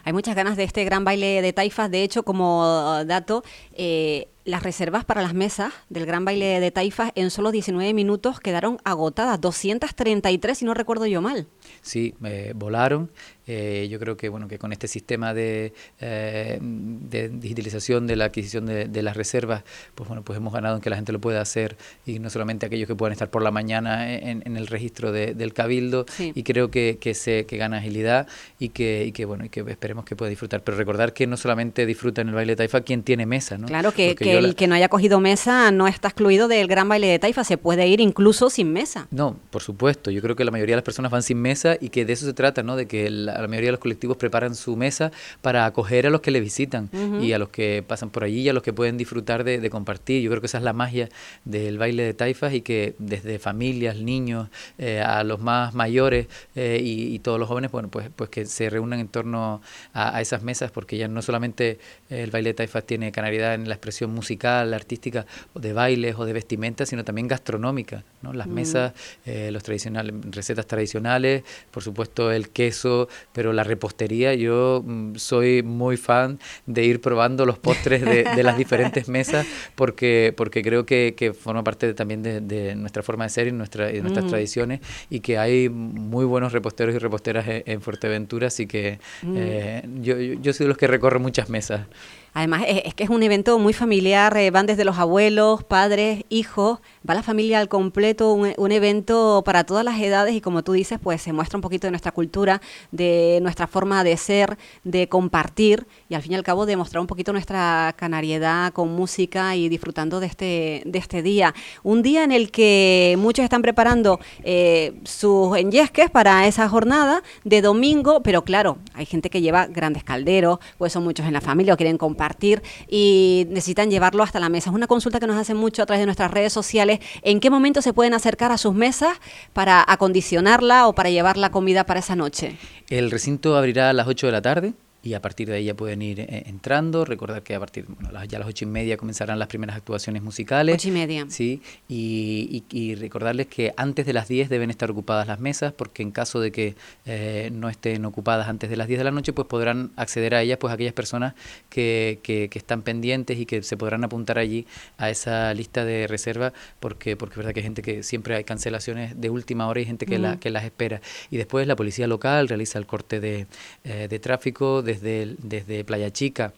Hay 0.03 0.13
muchas 0.13 0.35
ganas 0.35 0.57
de 0.57 0.63
este 0.63 0.83
gran 0.85 1.03
baile 1.03 1.41
de 1.43 1.53
taifas. 1.53 1.91
De 1.91 2.01
hecho, 2.03 2.23
como 2.23 3.03
dato, 3.05 3.43
eh, 3.73 4.27
las 4.43 4.63
reservas 4.63 5.05
para 5.05 5.21
las 5.21 5.35
mesas 5.35 5.71
del 5.89 6.07
gran 6.07 6.25
baile 6.25 6.59
de 6.59 6.71
taifas 6.71 7.11
en 7.13 7.29
solo 7.29 7.51
19 7.51 7.93
minutos 7.93 8.39
quedaron 8.39 8.79
agotadas, 8.83 9.39
233 9.39 10.57
si 10.57 10.65
no 10.65 10.73
recuerdo 10.73 11.05
yo 11.05 11.21
mal. 11.21 11.47
Sí, 11.81 12.15
eh, 12.23 12.53
volaron. 12.55 13.11
Yo 13.47 13.99
creo 13.99 14.17
que 14.17 14.29
bueno 14.29 14.47
que 14.47 14.57
con 14.57 14.71
este 14.71 14.87
sistema 14.87 15.33
de, 15.33 15.73
de 15.99 17.29
digitalización 17.29 18.07
de 18.07 18.15
la 18.15 18.25
adquisición 18.25 18.65
de, 18.65 19.01
las 19.01 19.17
reservas, 19.17 19.63
pues 19.95 20.07
bueno, 20.07 20.23
pues 20.23 20.37
hemos 20.37 20.53
ganado 20.53 20.75
en 20.75 20.81
que 20.81 20.89
la 20.89 20.95
gente 20.95 21.11
lo 21.11 21.19
pueda 21.19 21.41
hacer 21.41 21.75
y 22.05 22.19
no 22.19 22.29
solamente 22.29 22.67
aquellos 22.67 22.87
que 22.87 22.95
puedan 22.95 23.13
estar 23.13 23.29
por 23.31 23.41
la 23.41 23.49
mañana 23.49 24.13
en, 24.13 24.55
el 24.55 24.67
registro 24.67 25.11
del 25.11 25.53
cabildo. 25.53 26.05
Y 26.19 26.43
creo 26.43 26.69
que 26.69 26.97
que 26.99 27.13
se 27.13 27.45
que 27.45 27.57
gana 27.57 27.77
agilidad 27.77 28.27
y 28.59 28.69
que, 28.69 29.05
y 29.05 29.11
que 29.11 29.25
bueno 29.25 29.45
y 29.45 29.49
que 29.49 29.61
esperemos 29.67 30.05
que 30.05 30.15
pueda 30.15 30.29
disfrutar 30.29 30.63
pero 30.63 30.77
recordar 30.77 31.13
que 31.13 31.27
no 31.27 31.37
solamente 31.37 31.85
disfruta 31.85 32.21
en 32.21 32.29
el 32.29 32.35
baile 32.35 32.53
de 32.53 32.57
taifa 32.57 32.81
quien 32.81 33.03
tiene 33.03 33.25
mesa 33.25 33.57
¿no? 33.57 33.67
claro 33.67 33.91
que, 33.91 34.15
que 34.15 34.37
el 34.37 34.55
que 34.55 34.67
no 34.67 34.75
haya 34.75 34.89
cogido 34.89 35.19
mesa 35.19 35.71
no 35.71 35.87
está 35.87 36.09
excluido 36.09 36.47
del 36.47 36.67
gran 36.67 36.87
baile 36.87 37.07
de 37.07 37.19
taifa 37.19 37.43
se 37.43 37.57
puede 37.57 37.87
ir 37.87 37.99
incluso 37.99 38.49
sin 38.49 38.71
mesa 38.71 39.07
no 39.11 39.37
por 39.49 39.61
supuesto 39.61 40.11
yo 40.11 40.21
creo 40.21 40.35
que 40.35 40.45
la 40.45 40.51
mayoría 40.51 40.73
de 40.73 40.77
las 40.77 40.85
personas 40.85 41.11
van 41.11 41.23
sin 41.23 41.39
mesa 41.39 41.75
y 41.79 41.89
que 41.89 42.05
de 42.05 42.13
eso 42.13 42.25
se 42.25 42.33
trata 42.33 42.63
no 42.63 42.75
de 42.75 42.87
que 42.87 43.09
la, 43.09 43.30
mayoría 43.47 43.67
de 43.67 43.71
los 43.73 43.79
colectivos 43.79 44.17
preparan 44.17 44.55
su 44.55 44.75
mesa 44.75 45.11
para 45.41 45.65
acoger 45.65 46.07
a 46.07 46.09
los 46.09 46.21
que 46.21 46.31
le 46.31 46.39
visitan 46.39 46.89
y 47.21 47.33
a 47.33 47.39
los 47.39 47.49
que 47.49 47.83
pasan 47.85 48.09
por 48.09 48.23
allí 48.23 48.41
y 48.41 48.49
a 48.49 48.53
los 48.53 48.63
que 48.63 48.73
pueden 48.73 48.97
disfrutar 48.97 49.43
de, 49.43 49.69
compartir 49.69 50.21
yo 50.21 50.29
creo 50.29 50.41
que 50.41 50.47
esa 50.47 50.57
es 50.57 50.63
la 50.63 50.73
magia 50.73 51.09
del 51.45 51.77
baile 51.77 52.03
de 52.03 52.13
taifas 52.13 52.53
y 52.53 52.61
que 52.61 52.95
desde 52.99 53.39
familias 53.39 53.95
niños 53.97 54.49
eh, 54.77 54.99
a 54.99 55.23
los 55.23 55.39
más 55.39 55.73
mayores 55.73 56.27
eh, 56.55 56.79
y 56.83 56.91
y, 56.91 57.19
todos 57.19 57.39
los 57.39 57.47
jóvenes, 57.47 57.71
bueno, 57.71 57.89
pues, 57.89 58.09
pues 58.15 58.29
que 58.29 58.45
se 58.45 58.69
reúnan 58.69 58.99
en 58.99 59.07
torno 59.07 59.61
a, 59.93 60.21
esas 60.21 60.43
mesas, 60.43 60.71
porque 60.71 60.97
ya 60.97 61.07
no 61.07 61.21
solamente 61.21 61.79
el 62.09 62.31
baile 62.31 62.49
de 62.49 62.53
taifas 62.53 62.85
tiene 62.85 63.11
canariedad 63.11 63.53
en 63.53 63.67
la 63.67 63.75
expresión 63.75 64.11
musical, 64.11 64.73
artística, 64.73 65.25
de 65.55 65.73
bailes 65.73 66.15
o 66.17 66.25
de 66.25 66.33
vestimenta, 66.33 66.85
sino 66.85 67.03
también 67.03 67.27
gastronómica, 67.27 68.03
¿no? 68.21 68.33
Las 68.33 68.47
mm. 68.47 68.53
mesas, 68.53 68.93
eh, 69.25 69.49
los 69.51 69.63
tradicionales, 69.63 70.13
recetas 70.31 70.67
tradicionales, 70.67 71.43
por 71.71 71.83
supuesto 71.83 72.31
el 72.31 72.49
queso, 72.49 73.07
pero 73.33 73.53
la 73.53 73.63
repostería, 73.63 74.33
yo 74.33 74.83
mm, 74.85 75.15
soy 75.15 75.63
muy 75.63 75.97
fan 75.97 76.39
de 76.65 76.83
ir 76.85 77.01
probando 77.01 77.45
los 77.45 77.59
postres 77.59 78.01
de, 78.01 78.43
las 78.43 78.57
diferentes 78.57 79.07
mesas, 79.09 79.45
porque, 79.75 80.33
porque 80.35 80.61
creo 80.61 80.85
que, 80.85 81.13
que 81.15 81.33
forma 81.33 81.63
parte 81.63 81.93
también 81.93 82.23
de, 82.23 82.75
nuestra 82.75 83.03
forma 83.03 83.25
de 83.25 83.29
ser 83.29 83.47
y, 83.47 83.51
nuestra, 83.51 83.91
y 83.91 84.01
nuestras 84.01 84.25
mm. 84.25 84.29
tradiciones, 84.29 84.79
y 85.09 85.19
que 85.19 85.37
hay 85.37 85.69
muy 85.69 86.25
buenos 86.25 86.53
reposteros 86.53 86.95
y 86.95 86.97
reposteras 86.97 87.45
en, 87.47 87.81
Fuerteventura, 87.81 88.47
así 88.47 88.67
que 88.67 88.99
mm. 89.23 89.35
eh, 89.37 89.83
yo, 90.01 90.17
yo 90.19 90.53
soy 90.53 90.65
de 90.65 90.67
los 90.69 90.77
que 90.77 90.87
recorro 90.87 91.19
muchas 91.19 91.49
mesas. 91.49 91.87
Además, 92.33 92.63
es, 92.65 92.93
que 92.93 93.03
es 93.03 93.09
un 93.09 93.23
evento 93.23 93.59
muy 93.59 93.73
familiar, 93.73 94.37
eh, 94.37 94.51
van 94.51 94.65
desde 94.65 94.85
los 94.85 94.97
abuelos, 94.97 95.65
padres, 95.65 96.23
hijos, 96.29 96.79
va 97.07 97.13
la 97.13 97.23
familia 97.23 97.59
al 97.59 97.67
completo, 97.67 98.31
un, 98.31 98.71
evento 98.71 99.41
para 99.45 99.65
todas 99.65 99.83
las 99.83 99.99
edades 99.99 100.33
y 100.33 100.39
como 100.39 100.63
tú 100.63 100.71
dices, 100.71 100.97
pues 100.97 101.21
se 101.21 101.33
muestra 101.33 101.57
un 101.57 101.61
poquito 101.61 101.87
de 101.87 101.91
nuestra 101.91 102.13
cultura, 102.13 102.61
de 102.91 103.39
nuestra 103.41 103.67
forma 103.67 104.05
de 104.05 104.15
ser, 104.15 104.57
de 104.85 105.09
compartir 105.09 105.87
y 106.07 106.15
al 106.15 106.21
fin 106.21 106.31
y 106.31 106.35
al 106.35 106.43
cabo 106.43 106.65
de 106.65 106.77
mostrar 106.77 107.01
un 107.01 107.07
poquito 107.07 107.33
nuestra 107.33 107.93
canariedad 107.97 108.71
con 108.71 108.93
música 108.95 109.57
y 109.57 109.67
disfrutando 109.67 110.21
de 110.21 110.27
este, 110.27 110.83
de 110.85 110.99
este 110.99 111.21
día. 111.21 111.53
Un 111.83 112.01
día 112.01 112.23
en 112.23 112.31
el 112.31 112.49
que 112.49 113.17
muchos 113.19 113.43
están 113.43 113.61
preparando 113.61 114.21
eh, 114.43 114.93
sus 115.03 115.57
enyesques 115.57 116.09
para 116.09 116.47
esa 116.47 116.69
jornada 116.69 117.23
de 117.43 117.61
domingo, 117.61 118.23
pero 118.23 118.45
claro, 118.45 118.77
hay 118.93 119.05
gente 119.05 119.29
que 119.29 119.41
lleva 119.41 119.67
grandes 119.67 120.05
calderos, 120.05 120.59
pues 120.77 120.93
son 120.93 121.03
muchos 121.03 121.25
en 121.25 121.33
la 121.33 121.41
familia 121.41 121.73
o 121.73 121.77
quieren 121.77 121.97
compartir 121.97 122.20
compartir 122.21 122.61
y 122.87 123.47
necesitan 123.49 123.89
llevarlo 123.89 124.21
hasta 124.21 124.39
la 124.39 124.49
mesa. 124.49 124.69
Es 124.69 124.75
una 124.75 124.85
consulta 124.85 125.19
que 125.19 125.25
nos 125.25 125.37
hacen 125.37 125.57
mucho 125.57 125.81
a 125.81 125.85
través 125.87 126.01
de 126.01 126.05
nuestras 126.05 126.29
redes 126.29 126.53
sociales. 126.53 126.99
¿En 127.23 127.39
qué 127.39 127.49
momento 127.49 127.81
se 127.81 127.93
pueden 127.93 128.13
acercar 128.13 128.51
a 128.51 128.59
sus 128.59 128.75
mesas 128.75 129.17
para 129.53 129.83
acondicionarla 129.87 130.87
o 130.87 130.93
para 130.93 131.09
llevar 131.09 131.37
la 131.37 131.49
comida 131.49 131.85
para 131.85 131.99
esa 131.99 132.15
noche? 132.15 132.57
El 132.89 133.09
recinto 133.09 133.57
abrirá 133.57 133.89
a 133.89 133.93
las 133.93 134.07
8 134.07 134.27
de 134.27 134.31
la 134.31 134.41
tarde 134.43 134.73
y 135.03 135.13
a 135.15 135.21
partir 135.21 135.49
de 135.49 135.55
ahí 135.55 135.65
ya 135.65 135.73
pueden 135.73 136.01
ir 136.01 136.19
eh, 136.19 136.43
entrando. 136.45 137.05
Recordar 137.05 137.41
que 137.41 137.55
a 137.55 137.59
partir, 137.59 137.85
bueno, 137.87 138.11
ya 138.25 138.37
a 138.37 138.39
las 138.39 138.47
ocho 138.47 138.65
y 138.65 138.67
media 138.67 138.97
comenzarán 138.97 139.39
las 139.39 139.47
primeras 139.47 139.75
actuaciones 139.75 140.21
musicales. 140.21 140.75
Ocho 140.75 140.89
y 140.89 140.91
media. 140.91 141.25
Sí, 141.29 141.61
y, 141.87 142.63
y, 142.71 142.95
recordarles 142.95 143.47
que 143.47 143.73
antes 143.77 144.05
de 144.05 144.13
las 144.13 144.27
10 144.27 144.49
deben 144.49 144.69
estar 144.69 144.91
ocupadas 144.91 145.27
las 145.27 145.39
mesas, 145.39 145.73
porque 145.73 146.03
en 146.03 146.11
caso 146.11 146.39
de 146.39 146.51
que 146.51 146.75
eh, 147.05 147.49
no 147.53 147.69
estén 147.69 148.05
ocupadas 148.05 148.47
antes 148.47 148.69
de 148.69 148.77
las 148.77 148.87
10 148.87 148.99
de 148.99 149.03
la 149.03 149.11
noche, 149.11 149.33
pues 149.33 149.47
podrán 149.47 149.91
acceder 149.95 150.35
a 150.35 150.41
ellas 150.41 150.57
pues 150.59 150.73
aquellas 150.73 150.93
personas 150.93 151.33
que, 151.69 152.19
que, 152.21 152.49
que 152.49 152.59
están 152.59 152.83
pendientes 152.83 153.39
y 153.39 153.45
que 153.45 153.63
se 153.63 153.77
podrán 153.77 154.03
apuntar 154.03 154.37
allí 154.37 154.67
a 154.97 155.09
esa 155.09 155.53
lista 155.53 155.83
de 155.83 156.07
reserva, 156.07 156.53
porque, 156.79 157.15
porque 157.17 157.33
es 157.33 157.37
verdad 157.37 157.53
que 157.53 157.61
hay 157.61 157.65
gente 157.65 157.81
que 157.81 158.03
siempre 158.03 158.35
hay 158.35 158.43
cancelaciones 158.43 159.19
de 159.19 159.29
última 159.29 159.67
hora 159.67 159.79
y 159.79 159.85
gente 159.85 160.05
que, 160.05 160.19
la, 160.19 160.39
que 160.39 160.51
las 160.51 160.63
espera. 160.63 161.01
Y 161.31 161.37
después 161.37 161.65
la 161.65 161.75
policía 161.75 162.07
local 162.07 162.47
realiza 162.47 162.77
el 162.77 162.85
corte 162.85 163.19
de, 163.19 163.47
eh, 163.83 164.07
de 164.07 164.19
tráfico 164.19 164.83
desde, 164.91 165.35
desde 165.39 165.83
Playa 165.83 166.11
Chica 166.11 166.53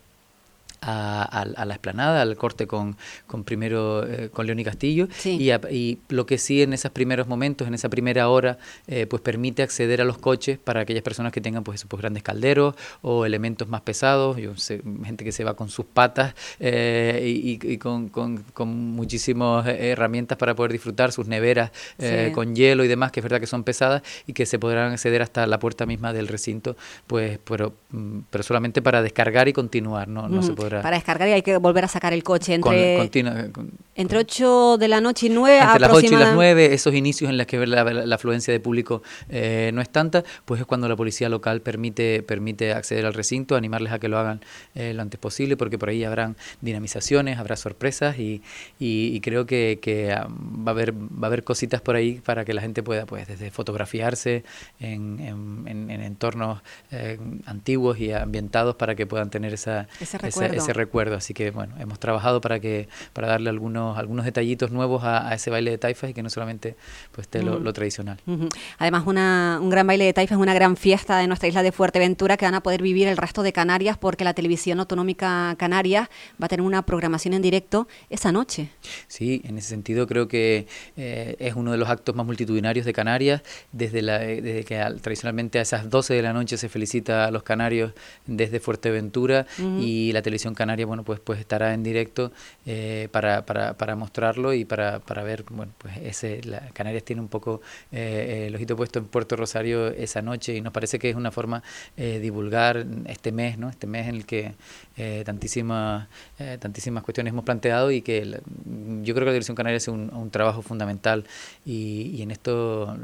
a, 0.86 1.66
la 1.66 1.74
esplanada, 1.74 2.22
al 2.22 2.36
corte 2.36 2.68
con, 2.68 2.98
con 3.28 3.44
primero 3.44 4.06
eh, 4.08 4.30
con 4.32 4.46
León 4.46 4.60
y 4.60 4.64
Castillo 4.64 5.08
y, 5.24 5.52
y, 5.52 6.00
lo 6.10 6.26
que 6.26 6.38
sí 6.38 6.62
en 6.62 6.74
esos 6.74 6.92
primeros 6.92 7.28
momentos, 7.28 7.68
en 7.68 7.74
esa 7.74 7.90
primera 7.90 8.30
hora, 8.30 8.58
eh, 8.88 9.06
pues 9.08 9.22
permite 9.22 9.64
acceder 9.64 10.02
a 10.02 10.06
los 10.06 10.18
coches 10.18 10.58
para 10.58 10.82
aquellas 10.82 11.04
personas 11.04 11.32
que 11.32 11.42
tengan 11.42 11.64
pues, 11.64 11.80
esos, 11.82 11.90
pues 11.90 12.02
grandes 12.02 12.24
calderos 12.24 12.76
o 13.02 13.26
elementos 13.26 13.68
más 13.68 13.82
pesados, 13.82 14.38
yo 14.38 14.56
sé, 14.58 14.82
gente 15.04 15.24
que 15.24 15.32
se 15.32 15.44
va 15.44 15.56
con 15.56 15.70
sus 15.70 15.86
patas 15.86 16.36
eh, 16.60 17.22
y, 17.26 17.78
con, 17.78 18.10
con, 18.10 18.44
con 18.54 18.70
muchísimas 18.70 19.68
herramientas 19.68 20.38
para 20.38 20.56
poder 20.56 20.72
disfrutar, 20.72 21.12
sus 21.12 21.28
neveras 21.28 21.72
con 22.34 22.56
hielo 22.56 22.84
y 22.84 22.88
demás, 22.88 23.12
que 23.12 23.20
es 23.20 23.24
verdad 23.24 23.40
que 23.40 23.48
son 23.48 23.64
pesadas 23.64 24.02
y 24.28 24.34
que 24.34 24.46
se 24.46 24.60
podrán 24.60 24.92
acceder 24.92 25.22
hasta 25.22 25.46
la 25.48 25.60
puerta 25.60 25.86
misma 25.86 26.14
del 26.14 26.28
recinto, 26.28 26.76
pues 27.08 27.40
pero, 27.44 27.74
mm, 27.92 28.20
pero 28.30 28.44
solamente 28.44 28.82
para 28.82 29.02
descargar 29.02 29.48
y 29.48 29.54
continuar, 29.54 30.08
no, 30.08 30.28
no 30.28 30.44
se 30.44 30.54
podrá 30.54 30.73
para 30.82 30.98
descargar 30.98 31.28
y 31.30 31.34
hay 31.34 31.42
que 31.42 31.58
volver 31.58 31.86
a 31.86 31.88
sacar 31.88 32.14
el 32.14 32.24
coche 32.24 32.54
entre, 32.56 33.10
entre 33.96 34.18
8 34.18 34.78
de 34.78 34.88
la 34.88 35.02
noche 35.02 35.28
y 35.28 35.30
9 35.30 35.60
Entre 35.60 35.80
las 35.80 35.92
8 35.92 36.06
y 36.06 36.16
las 36.16 36.34
9, 36.34 36.74
esos 36.74 36.94
inicios 36.94 37.30
en 37.30 37.38
los 37.38 37.46
que 37.48 37.66
la, 37.66 37.84
la, 37.84 38.16
afluencia 38.16 38.52
de 38.54 38.60
público 38.60 39.04
eh, 39.30 39.72
no 39.74 39.82
es 39.82 39.90
tanta, 39.90 40.24
pues 40.46 40.62
es 40.62 40.66
cuando 40.66 40.88
la 40.90 40.96
policía 40.96 41.30
local 41.30 41.62
permite, 41.62 42.24
permite 42.24 42.74
acceder 42.74 43.06
al 43.06 43.14
recinto, 43.14 43.56
animarles 43.56 43.94
a 43.94 44.00
que 44.00 44.08
lo 44.08 44.18
hagan 44.18 44.42
eh, 44.76 44.94
lo 44.94 45.02
antes 45.02 45.20
posible, 45.20 45.58
porque 45.58 45.78
por 45.78 45.90
ahí 45.90 46.04
habrán 46.04 46.36
dinamizaciones, 46.62 47.38
habrá 47.38 47.56
sorpresas 47.56 48.18
y, 48.18 48.42
y, 48.80 49.20
creo 49.22 49.46
que, 49.46 49.80
que 49.82 50.12
ah, 50.12 50.28
va, 50.28 50.72
a 50.72 50.74
haber, 50.74 50.94
va 50.94 51.24
a 51.24 51.26
haber 51.28 51.44
cositas 51.44 51.82
por 51.82 51.96
ahí 51.96 52.22
para 52.24 52.46
que 52.46 52.54
la 52.54 52.62
gente 52.62 52.84
pueda, 52.84 53.06
pues, 53.06 53.28
desde 53.28 53.52
fotografiarse 53.52 54.44
en, 54.80 55.20
en, 55.20 55.90
en, 55.90 56.02
entornos 56.02 56.62
eh, 56.92 57.20
antiguos 57.46 58.00
y 58.00 58.12
ambientados 58.12 58.76
para 58.76 58.96
que 58.96 59.06
puedan 59.06 59.30
tener 59.30 59.54
esa, 59.54 59.88
ese 60.00 60.63
ese 60.64 60.74
recuerdo. 60.74 61.16
Así 61.16 61.34
que 61.34 61.52
bueno, 61.52 61.76
hemos 61.80 62.00
trabajado 62.00 62.42
para 62.42 62.60
que 62.60 62.88
para 63.14 63.28
darle 63.28 63.50
algunos 63.50 63.98
algunos 63.98 64.26
detallitos 64.26 64.72
nuevos 64.72 65.04
a, 65.04 65.34
ese 65.34 65.50
baile 65.50 65.72
de 65.72 65.78
taifas 65.78 66.10
y 66.10 66.14
que 66.14 66.24
no 66.24 66.30
solamente 66.30 66.76
pues 67.12 67.28
esté 67.28 67.44
lo, 67.44 67.74
tradicional. 67.74 68.18
Además, 68.78 69.04
una, 69.06 69.60
un 69.62 69.70
gran 69.70 69.88
baile 69.88 70.06
de 70.06 70.14
taifas 70.14 70.38
es 70.38 70.42
una 70.42 70.54
gran 70.54 70.78
fiesta 70.78 71.18
de 71.18 71.28
nuestra 71.28 71.48
isla 71.48 71.64
de 71.64 71.72
Fuerteventura 71.72 72.38
que 72.38 72.46
van 72.46 72.56
a 72.56 72.64
poder 72.64 72.82
vivir 72.82 73.08
el 73.08 73.18
resto 73.18 73.44
de 73.44 73.54
Canarias 73.54 73.98
porque 73.98 74.24
la 74.24 74.34
televisión 74.34 74.80
autonómica 74.80 75.56
canaria 75.58 76.10
va 76.42 76.46
a 76.46 76.50
tener 76.50 76.66
una 76.66 76.86
programación 76.86 77.34
en 77.34 77.42
directo 77.42 77.88
esa 78.10 78.32
noche. 78.32 78.70
Sí, 79.08 79.42
en 79.46 79.58
ese 79.58 79.70
sentido 79.70 80.08
creo 80.08 80.28
que 80.28 80.68
eh, 80.98 81.36
es 81.40 81.56
uno 81.56 81.72
de 81.72 81.78
los 81.78 81.90
actos 81.90 82.16
más 82.16 82.26
multitudinarios 82.26 82.86
de 82.86 82.94
Canarias, 82.94 83.42
desde, 83.72 84.02
la, 84.02 84.20
desde 84.20 84.64
que 84.64 84.84
tradicionalmente 85.02 85.60
a 85.60 85.62
esas 85.62 85.90
12 85.90 86.14
de 86.14 86.22
la 86.22 86.34
noche 86.34 86.58
se 86.58 86.70
felicita 86.70 87.26
a 87.26 87.32
los 87.32 87.44
canarios 87.44 87.94
desde 88.26 88.60
Fuerteventura 88.60 89.46
y 89.80 90.12
la 90.14 90.22
televisión 90.22 90.53
Canaria, 90.56 90.86
bueno, 90.86 91.04
pues, 91.04 91.20
pues 91.20 91.40
estará 91.40 91.74
en 91.74 91.84
directo 91.84 92.32
eh, 92.66 93.08
para, 93.12 93.46
para, 93.46 93.74
para, 93.74 93.96
mostrarlo 93.96 94.54
y 94.54 94.66
para, 94.66 95.00
para 95.00 95.24
ver, 95.24 95.44
bueno, 95.50 95.72
pues 95.78 95.98
ese, 95.98 96.42
la, 96.44 96.70
Canarias 96.74 97.04
tiene 97.04 97.22
un 97.22 97.28
poco 97.28 97.62
eh, 97.92 98.46
el 98.48 98.56
ojito 98.56 98.76
puesto 98.76 99.00
en 99.00 99.06
Puerto 99.06 99.36
Rosario 99.36 99.88
esa 99.88 100.22
noche 100.22 100.56
y 100.56 100.62
nos 100.62 100.74
parece 100.74 101.00
que 101.00 101.10
es 101.10 101.16
una 101.16 101.32
forma 101.32 101.64
eh, 101.98 102.20
divulgar 102.20 102.86
este 103.06 103.32
mes, 103.32 103.58
¿no? 103.58 103.70
Este 103.70 103.88
mes 103.88 104.08
en 104.08 104.16
el 104.16 104.26
que 104.26 104.54
tantísimas, 105.26 106.08
tantísimas 106.60 107.04
cuestiones 107.04 107.32
hemos 107.32 107.44
planteado 107.44 107.92
y 107.92 108.02
que 108.02 108.24
yo 109.02 109.14
creo 109.14 109.26
que 109.26 109.26
la 109.26 109.32
Dirección 109.32 109.56
Canaria 109.56 109.78
hace 109.78 109.90
un, 109.90 110.14
un 110.14 110.30
trabajo 110.30 110.62
fundamental 110.62 111.26
y, 111.66 112.12
y 112.16 112.22
en 112.22 112.32
esto 112.32 112.96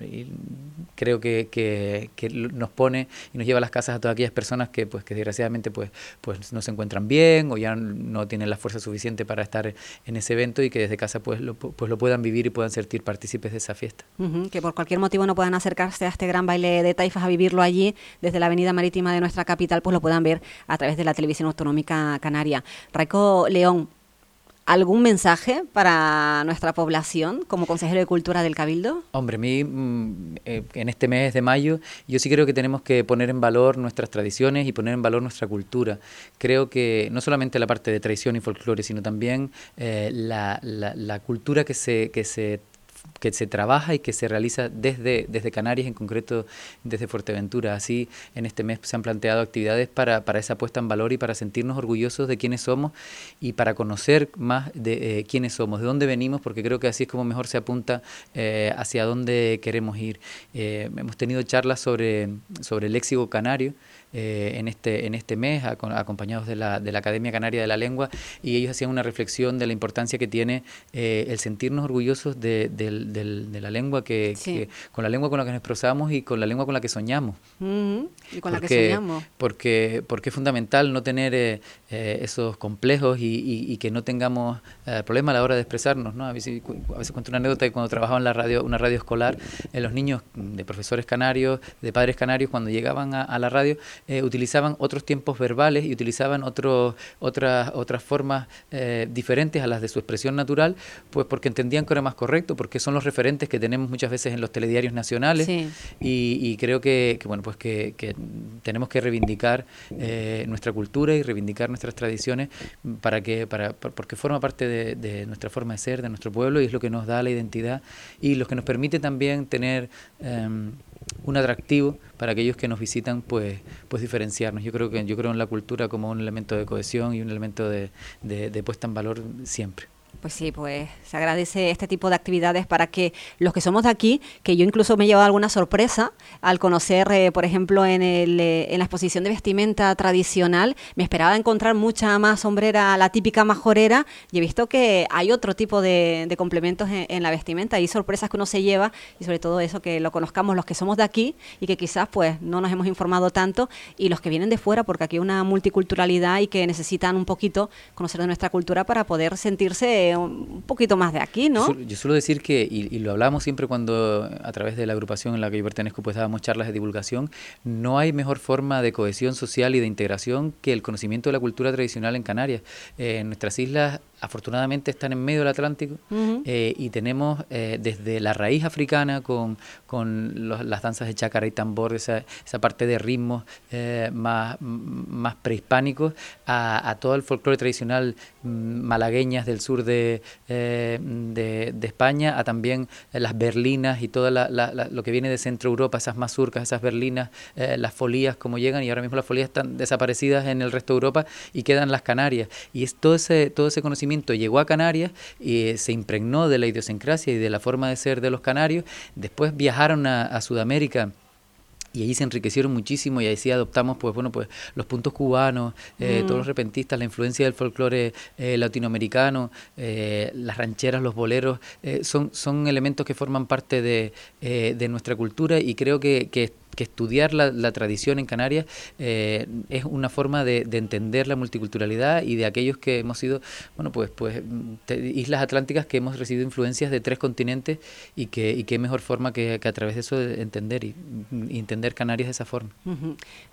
creo 0.96 1.20
que, 1.20 1.48
que, 1.52 2.10
que, 2.16 2.30
nos 2.30 2.70
pone 2.70 3.08
y 3.34 3.38
nos 3.38 3.48
lleva 3.48 3.58
a 3.58 3.62
las 3.62 3.72
casas 3.72 3.96
a 3.96 4.00
todas 4.00 4.14
aquellas 4.14 4.32
personas 4.32 4.70
que, 4.70 4.86
pues, 4.86 5.04
que 5.04 5.16
desgraciadamente 5.16 5.72
pues, 5.72 5.92
pues 6.22 6.54
no 6.54 6.62
se 6.62 6.72
encuentran 6.72 7.08
bien 7.08 7.39
o 7.52 7.58
ya 7.58 7.76
no 7.76 8.28
tienen 8.28 8.50
la 8.50 8.58
fuerza 8.58 8.80
suficiente 8.80 9.26
para 9.26 9.44
estar 9.44 9.74
en 10.06 10.16
ese 10.16 10.34
evento 10.34 10.62
y 10.62 10.70
que 10.70 10.80
desde 10.80 10.98
casa 10.98 11.22
pues 11.22 11.42
lo, 11.42 11.56
pues 11.56 11.90
lo 11.90 11.98
puedan 11.98 12.22
vivir 12.22 12.46
y 12.46 12.50
puedan 12.50 12.72
sentir 12.72 13.04
partícipes 13.04 13.52
de 13.52 13.58
esa 13.58 13.76
fiesta. 13.76 14.06
que 14.52 14.62
por 14.62 14.74
cualquier 14.74 15.00
motivo 15.00 15.26
no 15.26 15.36
puedan 15.36 15.54
acercarse 15.54 16.06
a 16.06 16.10
este 16.10 16.28
gran 16.28 16.46
baile 16.46 16.84
de 16.84 16.94
taifas 16.94 17.24
a 17.24 17.28
vivirlo 17.28 17.62
allí 17.62 17.96
desde 18.22 18.40
la 18.40 18.48
avenida 18.48 18.74
marítima 18.74 19.14
de 19.14 19.20
nuestra 19.20 19.46
capital, 19.46 19.82
pues 19.82 19.94
lo 19.94 20.02
puedan 20.02 20.24
ver 20.24 20.42
a 20.68 20.78
través 20.78 20.98
de 20.98 21.04
la 21.04 21.14
televisión 21.14 21.48
autonómica 21.48 22.18
canaria. 22.20 22.64
Raico 22.94 23.48
León, 23.50 23.90
¿Algún 24.70 25.02
mensaje 25.02 25.64
para 25.74 26.44
nuestra 26.46 26.76
población 26.76 27.44
como 27.48 27.66
consejero 27.66 28.02
de 28.02 28.06
Cultura 28.06 28.44
del 28.44 28.54
Cabildo? 28.54 29.02
Hombre, 29.14 29.38
a 29.38 29.40
mí 29.40 29.64
mm, 29.64 30.36
eh, 30.46 30.62
en 30.76 30.90
este 30.90 31.08
mes 31.08 31.34
de 31.34 31.42
mayo 31.42 31.80
yo 32.08 32.20
sí 32.20 32.30
creo 32.30 32.46
que 32.46 32.54
tenemos 32.54 32.84
que 32.84 33.04
poner 33.04 33.32
en 33.32 33.42
valor 33.42 33.80
nuestras 33.80 34.12
tradiciones 34.12 34.68
y 34.68 34.72
poner 34.72 34.94
en 34.94 35.02
valor 35.02 35.24
nuestra 35.24 35.48
cultura. 35.48 35.98
Creo 36.38 36.70
que 36.70 37.10
no 37.12 37.20
solamente 37.20 37.58
la 37.58 37.66
parte 37.66 37.90
de 37.90 38.00
tradición 38.00 38.36
y 38.36 38.42
folclore, 38.42 38.84
sino 38.84 39.02
también 39.02 39.52
eh, 39.76 40.12
la, 40.14 40.60
la, 40.62 40.94
la, 40.94 41.20
cultura 41.20 41.64
que 41.64 41.74
se, 41.74 42.12
que 42.12 42.24
se 42.24 42.62
que 43.20 43.32
se 43.32 43.48
trabaja 43.48 43.94
y 43.94 44.00
que 44.00 44.14
se 44.14 44.28
realiza 44.28 44.70
desde, 44.70 45.26
desde 45.30 45.52
Canarias, 45.52 45.88
en 45.88 45.94
concreto 45.94 46.46
desde 46.84 47.08
Fuerteventura. 47.08 47.76
Así, 47.76 48.10
en 48.36 48.46
este 48.46 48.64
mes 48.64 48.80
se 48.82 48.96
han 48.96 49.02
planteado 49.02 49.42
actividades 49.42 49.88
para, 49.88 50.26
para 50.26 50.40
esa 50.40 50.58
puesta 50.58 50.80
en 50.80 50.88
valor 50.88 51.14
y 51.14 51.18
para 51.18 51.36
sentirnos 51.36 51.78
orgullosos 51.78 52.28
de 52.28 52.38
quiénes 52.38 52.62
somos 52.62 52.92
y 53.40 53.54
para 53.54 53.74
conocer 53.74 54.30
más 54.36 54.72
de 54.74 55.20
eh, 55.20 55.24
quiénes 55.26 55.54
somos, 55.54 55.80
de 55.80 55.86
dónde 55.86 56.06
venimos, 56.06 56.42
porque 56.42 56.64
creo 56.64 56.80
que 56.80 56.88
así 56.88 57.04
es 57.04 57.10
como 57.10 57.24
mejor 57.24 57.48
se 57.48 57.58
apunta 57.58 58.02
eh, 58.34 58.74
hacia 58.78 59.06
dónde 59.06 59.60
queremos 59.62 59.98
ir. 59.98 60.20
Eh, 60.54 60.90
hemos 60.96 61.18
tenido 61.18 61.42
charlas 61.44 61.80
sobre, 61.80 62.30
sobre 62.62 62.88
el 62.88 62.94
léxico 62.94 63.30
canario, 63.30 63.74
eh, 64.12 64.54
en, 64.56 64.68
este, 64.68 65.06
en 65.06 65.14
este 65.14 65.36
mes, 65.36 65.64
acompañados 65.64 66.48
de 66.48 66.56
la, 66.56 66.80
de 66.80 66.92
la 66.92 66.98
Academia 66.98 67.32
Canaria 67.32 67.62
de 67.62 67.68
la 67.68 67.78
Lengua, 67.78 68.10
y 68.42 68.56
ellos 68.56 68.72
hacían 68.72 68.90
una 68.90 69.04
reflexión 69.04 69.60
de 69.60 69.68
la 69.68 69.74
importancia 69.74 70.18
que 70.18 70.28
tiene 70.28 70.64
eh, 70.94 71.28
el 71.30 71.38
sentirnos 71.38 71.86
orgullosos 71.86 72.40
de, 72.40 72.70
de, 72.70 73.62
la 73.62 73.70
lengua, 73.70 74.04
que, 74.04 74.68
con 74.92 75.04
la 75.04 75.10
lengua 75.10 75.30
con 75.30 75.38
la 75.38 75.46
que 75.46 75.52
nos 75.52 75.60
expresamos 75.60 76.12
y 76.12 76.24
con 76.24 76.40
la 76.40 76.48
lengua 76.48 76.66
con 76.66 76.74
la 76.74 76.82
que 76.82 76.90
soñamos. 76.90 77.36
Y 77.60 78.40
con 78.40 78.52
la 78.52 78.60
que 78.60 78.68
soñamos. 78.68 79.24
Porque, 79.38 80.04
porque 80.08 80.30
es 80.30 80.36
fundamental 80.36 80.92
no 80.92 81.04
tener 81.04 81.36
eh, 81.36 81.62
esos 81.92 82.58
complejos 82.58 83.20
y, 83.20 83.68
y, 83.72 83.78
que 83.78 83.92
no 83.92 84.04
tengamos 84.04 84.60
problemas 85.06 85.34
a 85.34 85.38
la 85.38 85.44
hora 85.44 85.54
de 85.54 85.62
expresarnos. 85.62 86.16
¿no? 86.16 86.26
A, 86.26 86.34
veces, 86.34 86.64
a 86.68 86.98
veces 86.98 87.12
cuento 87.12 87.30
una 87.30 87.38
anécdota 87.38 87.68
que 87.68 87.72
cuando 87.72 87.90
trabajaba 87.90 88.18
en 88.18 88.24
la 88.24 88.34
radio, 88.34 88.64
una 88.64 88.80
radio 88.80 88.98
escolar, 88.98 89.38
los 89.72 89.94
niños 89.94 90.24
de 90.34 90.66
profesores 90.66 91.06
canarios, 91.06 91.60
de 91.82 91.94
padres 91.94 92.16
canarios, 92.16 92.50
cuando 92.50 92.72
llegaban 92.72 93.14
a 93.14 93.38
la 93.38 93.50
radio, 93.50 93.78
eh, 94.08 94.24
utilizaban 94.24 94.76
otros 94.80 95.04
tiempos 95.04 95.38
verbales 95.38 95.86
y 95.86 95.94
utilizaban 95.94 96.44
otros 96.44 96.96
otras, 97.20 97.72
otras 97.74 98.04
formas 98.04 98.48
eh, 98.72 99.08
diferentes 99.12 99.62
a 99.62 99.68
las 99.68 99.82
de 99.82 99.88
su 99.88 100.00
expresión 100.00 100.36
natural, 100.36 100.76
pues 101.10 101.26
porque 101.28 101.48
entendían 101.48 101.86
que 101.86 101.94
era 101.94 102.02
más 102.02 102.16
correcto, 102.16 102.56
porque 102.56 102.80
son 102.80 102.94
los 102.94 103.04
referentes 103.04 103.50
que 103.50 103.60
tenemos 103.60 103.90
muchas 103.90 104.12
veces 104.12 104.34
en 104.34 104.42
los 104.42 104.52
telediarios 104.52 104.94
nacionales 104.94 105.50
y, 106.00 106.58
creo 106.58 106.82
que, 106.82 107.20
bueno, 107.26 107.44
pues 107.44 107.58
que, 107.58 107.94
tenemos 108.64 108.90
que 108.90 109.02
reivindicar 109.02 109.66
eh, 109.92 110.46
nuestra 110.48 110.72
cultura 110.72 111.14
y 111.16 111.24
reivindicar 111.24 111.70
nuestras 111.70 111.96
tradiciones 111.96 112.50
para 113.02 113.22
que, 113.22 113.48
para, 113.48 113.74
porque 113.74 114.16
forma 114.16 114.40
parte 114.40 114.68
de, 114.68 114.96
de, 114.96 115.26
nuestra 115.26 115.50
forma 115.50 115.74
de 115.74 115.78
ser, 115.78 116.02
de 116.02 116.10
nuestro 116.10 116.32
pueblo 116.32 116.62
y 116.62 116.66
es 116.66 116.74
lo 116.74 116.80
que 116.80 116.90
nos 116.90 117.08
da 117.08 117.22
la 117.24 117.30
identidad 117.30 117.82
y 118.22 118.36
lo 118.36 118.48
que 118.48 118.56
nos 118.56 118.66
permite 118.66 119.00
también 119.00 119.46
tener 119.46 119.90
em, 120.20 120.74
un 121.24 121.38
atractivo 121.38 121.98
para 122.18 122.34
aquellos 122.34 122.58
que 122.58 122.68
nos 122.68 122.80
visitan, 122.80 123.22
pues, 123.22 123.60
pues 123.88 124.02
diferenciarnos. 124.02 124.64
Yo 124.64 124.72
creo 124.72 124.90
que 124.90 125.06
yo 125.06 125.16
creo 125.18 125.32
en 125.32 125.38
la 125.38 125.46
cultura 125.46 125.88
como 125.88 126.10
un 126.10 126.20
elemento 126.20 126.56
de 126.56 126.66
cohesión 126.66 127.14
y 127.14 127.22
un 127.22 127.30
elemento 127.30 127.70
de, 127.70 127.92
de, 128.22 128.64
puesta 128.64 128.88
en 128.88 128.94
valor 128.94 129.22
siempre. 129.44 129.88
Pues 130.22 130.34
sí, 130.34 130.52
pues 130.52 130.90
se 131.06 131.16
agradece 131.16 131.72
este 131.72 131.88
tipo 131.88 132.10
de 132.10 132.16
actividades 132.16 132.68
para 132.68 132.88
que 132.88 133.14
los 133.38 133.54
que 133.54 133.62
somos 133.62 133.84
de 133.84 133.90
aquí, 133.90 134.20
que 134.44 134.58
yo 134.58 134.66
incluso 134.66 134.98
me 134.98 135.06
he 135.06 135.08
llevado 135.08 135.26
alguna 135.26 135.48
sorpresa 135.48 136.12
al 136.42 136.60
conocer, 136.60 137.10
eh, 137.12 137.32
por 137.32 137.46
ejemplo, 137.46 137.86
en, 137.86 138.02
el, 138.02 138.38
eh, 138.38 138.68
en 138.74 138.80
la 138.80 138.84
exposición 138.84 139.24
de 139.24 139.30
vestimenta 139.30 139.96
tradicional, 139.96 140.76
me 140.96 141.04
esperaba 141.04 141.38
encontrar 141.38 141.74
mucha 141.74 142.20
más 142.20 142.42
sombrera, 142.42 142.98
la 142.98 143.12
típica 143.12 143.46
majorera, 143.46 144.06
y 144.30 144.40
he 144.40 144.42
visto 144.42 144.68
que 144.68 145.08
hay 145.10 145.32
otro 145.32 145.56
tipo 145.56 145.82
de, 145.82 146.28
complementos 146.38 146.90
en, 146.92 147.24
la 147.24 147.32
vestimenta, 147.32 147.78
hay 147.78 147.88
sorpresas 147.88 148.30
que 148.30 148.36
uno 148.36 148.46
se 148.46 148.62
lleva 148.62 148.92
y 149.22 149.24
sobre 149.24 149.40
todo 149.40 149.62
eso, 149.62 149.82
que 149.82 150.02
lo 150.02 150.12
conozcamos 150.12 150.54
los 150.54 150.66
que 150.66 150.74
somos 150.74 150.98
de 150.98 151.04
aquí 151.04 151.36
y 151.62 151.68
que 151.68 151.78
quizás 151.78 152.10
pues 152.10 152.42
no 152.42 152.60
nos 152.60 152.72
hemos 152.74 152.88
informado 152.88 153.30
tanto 153.30 153.70
y 153.98 154.10
los 154.10 154.20
que 154.20 154.30
vienen 154.30 154.50
de 154.50 154.58
fuera, 154.58 154.84
porque 154.84 155.06
aquí 155.06 155.16
hay 155.16 155.22
una 155.22 155.46
multiculturalidad 155.46 156.40
y 156.40 156.48
que 156.48 156.68
necesitan 156.68 157.16
un 157.16 157.24
poquito 157.24 157.70
conocer 157.96 158.20
de 158.20 158.28
nuestra 158.28 158.50
cultura 158.50 158.84
para 158.84 159.06
poder 159.06 159.38
sentirse 159.38 160.09
un 160.18 160.64
poquito 160.66 160.98
más 160.98 161.14
de 161.14 161.20
aquí, 161.20 161.50
¿no? 161.50 161.74
Yo, 161.74 161.96
suelo 161.96 162.16
decir 162.16 162.42
que, 162.42 162.68
y, 162.70 163.00
lo 163.00 163.12
hablamos 163.12 163.44
siempre 163.44 163.68
cuando 163.68 164.30
a 164.44 164.52
través 164.52 164.76
de 164.78 164.86
la 164.86 164.94
agrupación 164.94 165.36
en 165.36 165.42
la 165.42 165.50
que 165.50 165.58
yo 165.58 165.64
pertenezco, 165.64 166.02
pues 166.02 166.16
dábamos 166.16 166.42
charlas 166.42 166.68
de 166.68 166.74
divulgación, 166.74 167.32
no 167.64 168.00
hay 168.00 168.14
mejor 168.14 168.40
forma 168.40 168.82
de 168.82 168.92
cohesión 168.92 169.36
social 169.36 169.76
y 169.76 169.80
de 169.80 169.86
integración 169.86 170.54
que 170.62 170.74
el 170.74 170.82
conocimiento 170.82 171.30
de 171.30 171.34
la 171.34 171.40
cultura 171.40 171.72
tradicional 171.72 172.16
en 172.16 172.24
Canarias. 172.24 172.62
Eh, 172.98 173.24
nuestras 173.24 173.58
islas 173.60 174.02
afortunadamente 174.22 174.92
están 174.92 175.14
en 175.14 175.24
medio 175.24 175.40
del 175.40 175.48
Atlántico 175.50 175.96
eh, 176.46 176.74
y 176.78 176.90
tenemos 176.90 177.44
eh, 177.50 177.78
desde 177.82 178.20
la 178.20 178.34
raíz 178.34 178.64
africana 178.64 179.22
con, 179.22 179.58
con 179.86 180.50
las 180.70 180.82
danzas 180.82 181.08
de 181.08 181.16
chácara 181.16 181.48
y 181.48 181.52
tambor, 181.52 181.94
esa, 181.94 182.24
esa 182.46 182.60
parte 182.60 182.86
de 182.86 182.98
ritmos 182.98 183.44
eh, 183.72 184.10
más, 184.14 184.58
más 184.60 185.36
prehispánicos, 185.36 186.14
a, 186.46 186.98
todo 187.00 187.16
el 187.16 187.24
folclore 187.24 187.58
tradicional 187.58 188.16
mm, 188.44 188.50
malagueñas 188.50 189.46
del 189.46 189.62
sur 189.62 189.84
de, 189.84 189.99
de, 190.48 191.74
España, 191.82 192.38
a 192.38 192.44
también 192.44 192.88
las 193.12 193.38
berlinas 193.38 194.02
y 194.02 194.08
todo 194.08 194.30
lo 194.32 195.04
que 195.04 195.12
viene 195.12 195.30
de 195.30 195.38
Centro 195.38 195.70
Europa, 195.70 195.98
esas 195.98 196.18
mazurcas, 196.18 196.64
esas 196.64 196.82
berlinas, 196.82 197.30
las 197.56 197.94
folías 197.94 198.36
como 198.36 198.58
llegan 198.58 198.84
y 198.84 198.90
ahora 198.90 199.02
mismo 199.02 199.16
las 199.16 199.26
folías 199.26 199.50
están 199.50 199.78
desaparecidas 199.78 200.46
en 200.48 200.62
el 200.62 200.72
resto 200.72 200.94
de 200.94 200.96
Europa 200.98 201.26
y 201.54 201.64
quedan 201.64 201.92
las 201.92 202.02
Canarias. 202.02 202.50
Y 202.74 202.84
es 202.84 202.96
todo 202.96 203.16
ese, 203.16 203.50
todo 203.50 203.68
ese 203.68 203.82
conocimiento 203.82 204.34
llegó 204.34 204.60
a 204.60 204.66
Canarias 204.66 205.12
y 205.40 205.78
se 205.78 205.92
impregnó 205.92 206.50
de 206.50 206.58
la 206.58 206.68
idiosincrasia 206.68 207.34
y 207.34 207.38
de 207.38 207.50
la 207.50 207.60
forma 207.60 207.90
de 207.90 207.96
ser 207.96 208.22
de 208.22 208.30
los 208.30 208.42
canarios. 208.42 208.86
Después 209.16 209.56
viajaron 209.56 210.08
a, 210.08 210.40
Sudamérica 210.42 211.12
y 211.94 212.04
ahí 212.04 212.14
se 212.14 212.24
enriquecieron 212.24 212.74
muchísimo 212.74 213.22
y 213.22 213.28
ahí 213.28 213.38
sí 213.38 213.52
adoptamos 213.52 213.98
pues 213.98 214.14
bueno 214.14 214.32
pues 214.32 214.48
los 214.76 214.86
puntos 214.86 215.14
cubanos 215.14 215.74
eh, 216.00 216.24
todos 216.26 216.40
los 216.40 216.48
repentistas 216.48 217.00
la 217.00 217.06
influencia 217.06 217.46
del 217.46 217.54
folclore 217.54 218.14
eh, 218.38 218.58
latinoamericano 218.58 219.52
eh, 219.78 220.32
las 220.34 220.58
rancheras 220.58 221.02
los 221.02 221.16
boleros 221.16 221.60
son 222.02 222.30
son 222.34 222.68
elementos 222.68 223.06
que 223.06 223.14
forman 223.14 223.48
parte 223.48 223.82
de, 223.82 224.14
de 224.42 224.88
nuestra 224.88 225.16
cultura 225.16 225.60
y 225.60 225.76
creo 225.76 226.00
que, 226.00 226.30
que 226.32 226.52
que 226.76 226.84
estudiar 226.84 227.34
la, 227.34 227.72
tradición 227.72 228.20
en 228.20 228.26
Canarias 228.26 228.66
eh, 229.00 229.48
es 229.70 229.86
una 229.86 230.10
forma 230.10 230.44
de, 230.44 230.68
entender 230.72 231.28
la 231.28 231.36
multiculturalidad 231.36 232.24
y 232.24 232.36
de 232.36 232.46
aquellos 232.46 232.78
que 232.78 233.00
hemos 233.00 233.18
sido, 233.18 233.42
bueno, 233.76 233.92
pues, 233.92 234.10
pues 234.10 234.42
islas 234.90 235.42
atlánticas 235.42 235.86
que 235.86 235.98
hemos 235.98 236.18
recibido 236.18 236.46
influencias 236.46 236.90
de 236.90 237.00
tres 237.02 237.20
continentes 237.20 237.80
y 238.16 238.28
que 238.28 238.64
qué 238.66 238.80
mejor 238.80 239.02
forma 239.02 239.34
que, 239.34 239.60
a 239.64 239.74
través 239.74 239.96
de 239.96 240.02
eso 240.02 240.16
de 240.16 240.42
entender 240.42 240.84
y, 240.84 240.96
entender 241.32 241.94
Canarias 241.94 242.28
de 242.28 242.32
esa 242.32 242.46
forma. 242.46 242.70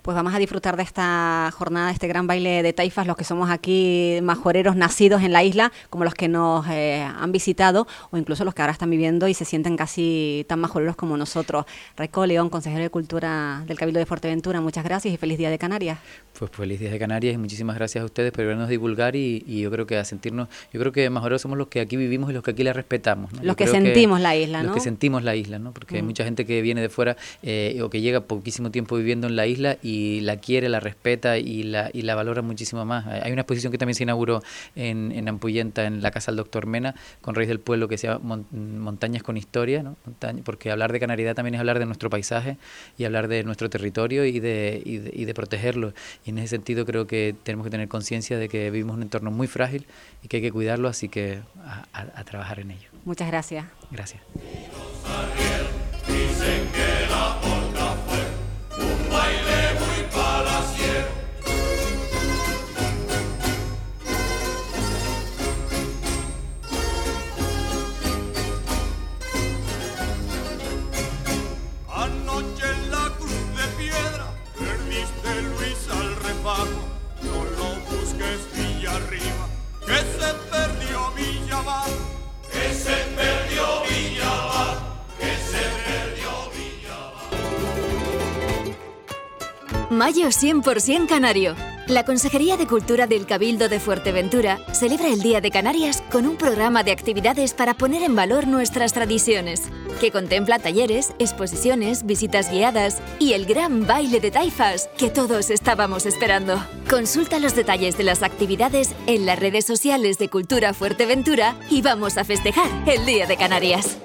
Pues 0.01 0.15
vamos 0.15 0.33
a 0.33 0.39
disfrutar 0.39 0.77
de 0.77 0.83
esta 0.83 1.51
jornada, 1.53 1.91
este 1.91 2.07
gran 2.07 2.27
baile 2.27 2.63
de 2.63 2.73
taifas, 2.73 3.07
los 3.07 3.17
que 3.17 3.23
somos 3.23 3.49
aquí 3.49 4.19
majoreros 4.21 4.75
nacidos 4.75 5.21
en 5.23 5.33
la 5.33 5.43
isla, 5.43 5.71
como 5.89 6.03
los 6.03 6.13
que 6.13 6.27
nos 6.27 6.65
eh, 6.67 7.01
han 7.01 7.31
visitado 7.31 7.87
o 8.11 8.17
incluso 8.17 8.45
los 8.45 8.53
que 8.53 8.61
ahora 8.61 8.73
están 8.73 8.89
viviendo 8.89 9.27
y 9.27 9.33
se 9.33 9.45
sienten 9.45 9.75
casi 9.75 10.45
tan 10.47 10.59
majoreros 10.59 10.95
como 10.95 11.17
nosotros. 11.17 11.65
Reco 11.95 12.25
León, 12.25 12.49
consejero 12.49 12.83
de 12.83 12.89
Cultura 12.89 13.06
del 13.07 13.77
Cabildo 13.77 13.99
de 13.99 14.05
Fuerteventura. 14.05 14.59
Muchas 14.59 14.83
gracias 14.83 15.13
y 15.13 15.17
feliz 15.17 15.37
Día 15.37 15.49
de 15.49 15.57
Canarias. 15.57 15.97
Pues 16.37 16.51
feliz 16.51 16.79
Día 16.79 16.91
de 16.91 16.99
Canarias 16.99 17.35
y 17.35 17.37
muchísimas 17.37 17.77
gracias 17.77 18.01
a 18.01 18.05
ustedes 18.05 18.33
por 18.33 18.45
vernos 18.45 18.67
divulgar 18.67 19.15
y, 19.15 19.41
yo 19.61 19.71
creo 19.71 19.87
que 19.87 19.97
a 19.97 20.03
sentirnos, 20.03 20.49
yo 20.73 20.79
creo 20.79 20.91
que 20.91 21.09
más 21.09 21.23
somos 21.41 21.57
los 21.57 21.67
que 21.67 21.79
aquí 21.79 21.95
vivimos 21.95 22.29
y 22.29 22.33
los 22.33 22.43
que 22.43 22.51
aquí 22.51 22.63
la 22.63 22.73
respetamos. 22.73 23.31
Los 23.41 23.55
que 23.55 23.65
sentimos 23.65 24.19
la 24.19 24.35
isla, 24.35 24.59
¿no? 24.61 24.67
Los 24.67 24.75
que 24.75 24.81
sentimos 24.81 25.23
la 25.23 25.35
isla, 25.35 25.57
¿no? 25.57 25.71
Porque 25.71 25.95
hay 25.95 26.01
mm. 26.01 26.05
mucha 26.05 26.25
gente 26.25 26.45
que 26.45 26.61
viene 26.61 26.81
de 26.81 26.89
fuera 26.89 27.15
eh, 27.43 27.79
o 27.81 27.89
que 27.89 28.01
llega 28.01 28.21
poquísimo 28.21 28.71
tiempo 28.71 28.97
viviendo 28.97 29.27
en 29.27 29.37
la 29.37 29.47
isla 29.47 29.77
y 29.81 30.19
la 30.19 30.37
quiere, 30.37 30.67
la 30.67 30.81
respeta 30.81 31.37
y 31.37 31.63
la, 31.63 31.89
y 31.93 32.01
la 32.01 32.13
valora 32.15 32.41
muchísimo 32.41 32.83
más. 32.83 33.07
Hay 33.07 33.31
una 33.31 33.41
exposición 33.41 33.71
que 33.71 33.77
también 33.77 33.95
se 33.95 34.03
inauguró 34.03 34.43
en, 34.75 35.13
en 35.13 35.29
Ampuyenta, 35.29 35.85
en 35.85 36.01
la 36.01 36.11
Casa 36.11 36.31
del 36.31 36.37
Doctor 36.37 36.65
Mena, 36.65 36.93
con 37.21 37.35
Reyes 37.35 37.49
del 37.49 37.61
Pueblo, 37.61 37.87
que 37.87 37.97
se 37.97 38.07
llama 38.07 38.43
Montañas 38.51 39.23
con 39.23 39.37
Historia, 39.37 39.81
¿no? 39.81 39.95
porque 40.43 40.71
hablar 40.71 40.91
de 40.91 40.99
Canariedad 40.99 41.35
también 41.35 41.55
es 41.55 41.59
hablar 41.59 41.79
de 41.79 41.85
nuestro 41.85 42.09
paisaje 42.09 42.57
y 42.97 43.05
hablar 43.05 43.27
de 43.27 43.43
nuestro 43.43 43.69
territorio 43.69 44.25
y 44.25 44.39
de, 44.39 44.81
y 44.83 45.25
de, 45.25 45.33
protegerlo. 45.33 45.93
Y 46.25 46.31
en 46.31 46.39
ese 46.39 46.49
sentido 46.49 46.85
creo 46.85 47.05
que 47.07 47.35
tenemos 47.43 47.65
que 47.65 47.71
tener 47.71 47.87
conciencia 47.87 48.37
de 48.37 48.49
que 48.49 48.71
vivimos 48.71 48.93
en 48.93 48.97
un 48.97 49.03
entorno 49.03 49.31
muy 49.31 49.47
frágil 49.47 49.85
y 50.23 50.27
que 50.27 50.37
hay 50.37 50.43
que 50.43 50.51
cuidarlo, 50.51 50.87
así 50.87 51.09
que 51.09 51.41
a, 51.93 52.23
trabajar 52.23 52.59
en 52.59 52.71
ello. 52.71 52.89
Muchas 53.05 53.27
gracias. 53.27 53.65
Gracias. 53.91 54.21
Mayo 89.97 90.27
100% 90.27 91.07
Canario. 91.07 91.55
La 91.87 92.05
Consejería 92.05 92.55
de 92.55 92.67
Cultura 92.67 93.07
del 93.07 93.25
Cabildo 93.25 93.67
de 93.67 93.79
Fuerteventura 93.79 94.59
celebra 94.71 95.07
el 95.07 95.21
Día 95.23 95.41
de 95.41 95.49
Canarias 95.49 96.03
con 96.11 96.27
un 96.27 96.35
programa 96.35 96.83
de 96.83 96.91
actividades 96.91 97.55
para 97.55 97.73
poner 97.73 98.03
en 98.03 98.15
valor 98.15 98.45
nuestras 98.45 98.93
tradiciones, 98.93 99.63
que 99.99 100.11
contempla 100.11 100.59
talleres, 100.59 101.15
exposiciones, 101.17 102.05
visitas 102.05 102.51
guiadas 102.51 103.01
y 103.17 103.33
el 103.33 103.47
gran 103.47 103.87
baile 103.87 104.19
de 104.19 104.29
taifas 104.29 104.87
que 104.99 105.09
todos 105.09 105.49
estábamos 105.49 106.05
esperando. 106.05 106.63
Consulta 106.87 107.39
los 107.39 107.55
detalles 107.55 107.97
de 107.97 108.03
las 108.03 108.21
actividades 108.21 108.93
en 109.07 109.25
las 109.25 109.39
redes 109.39 109.65
sociales 109.65 110.19
de 110.19 110.29
Cultura 110.29 110.75
Fuerteventura 110.75 111.55
y 111.71 111.81
vamos 111.81 112.19
a 112.19 112.23
festejar 112.23 112.69
el 112.85 113.03
Día 113.07 113.25
de 113.25 113.35
Canarias. 113.35 113.97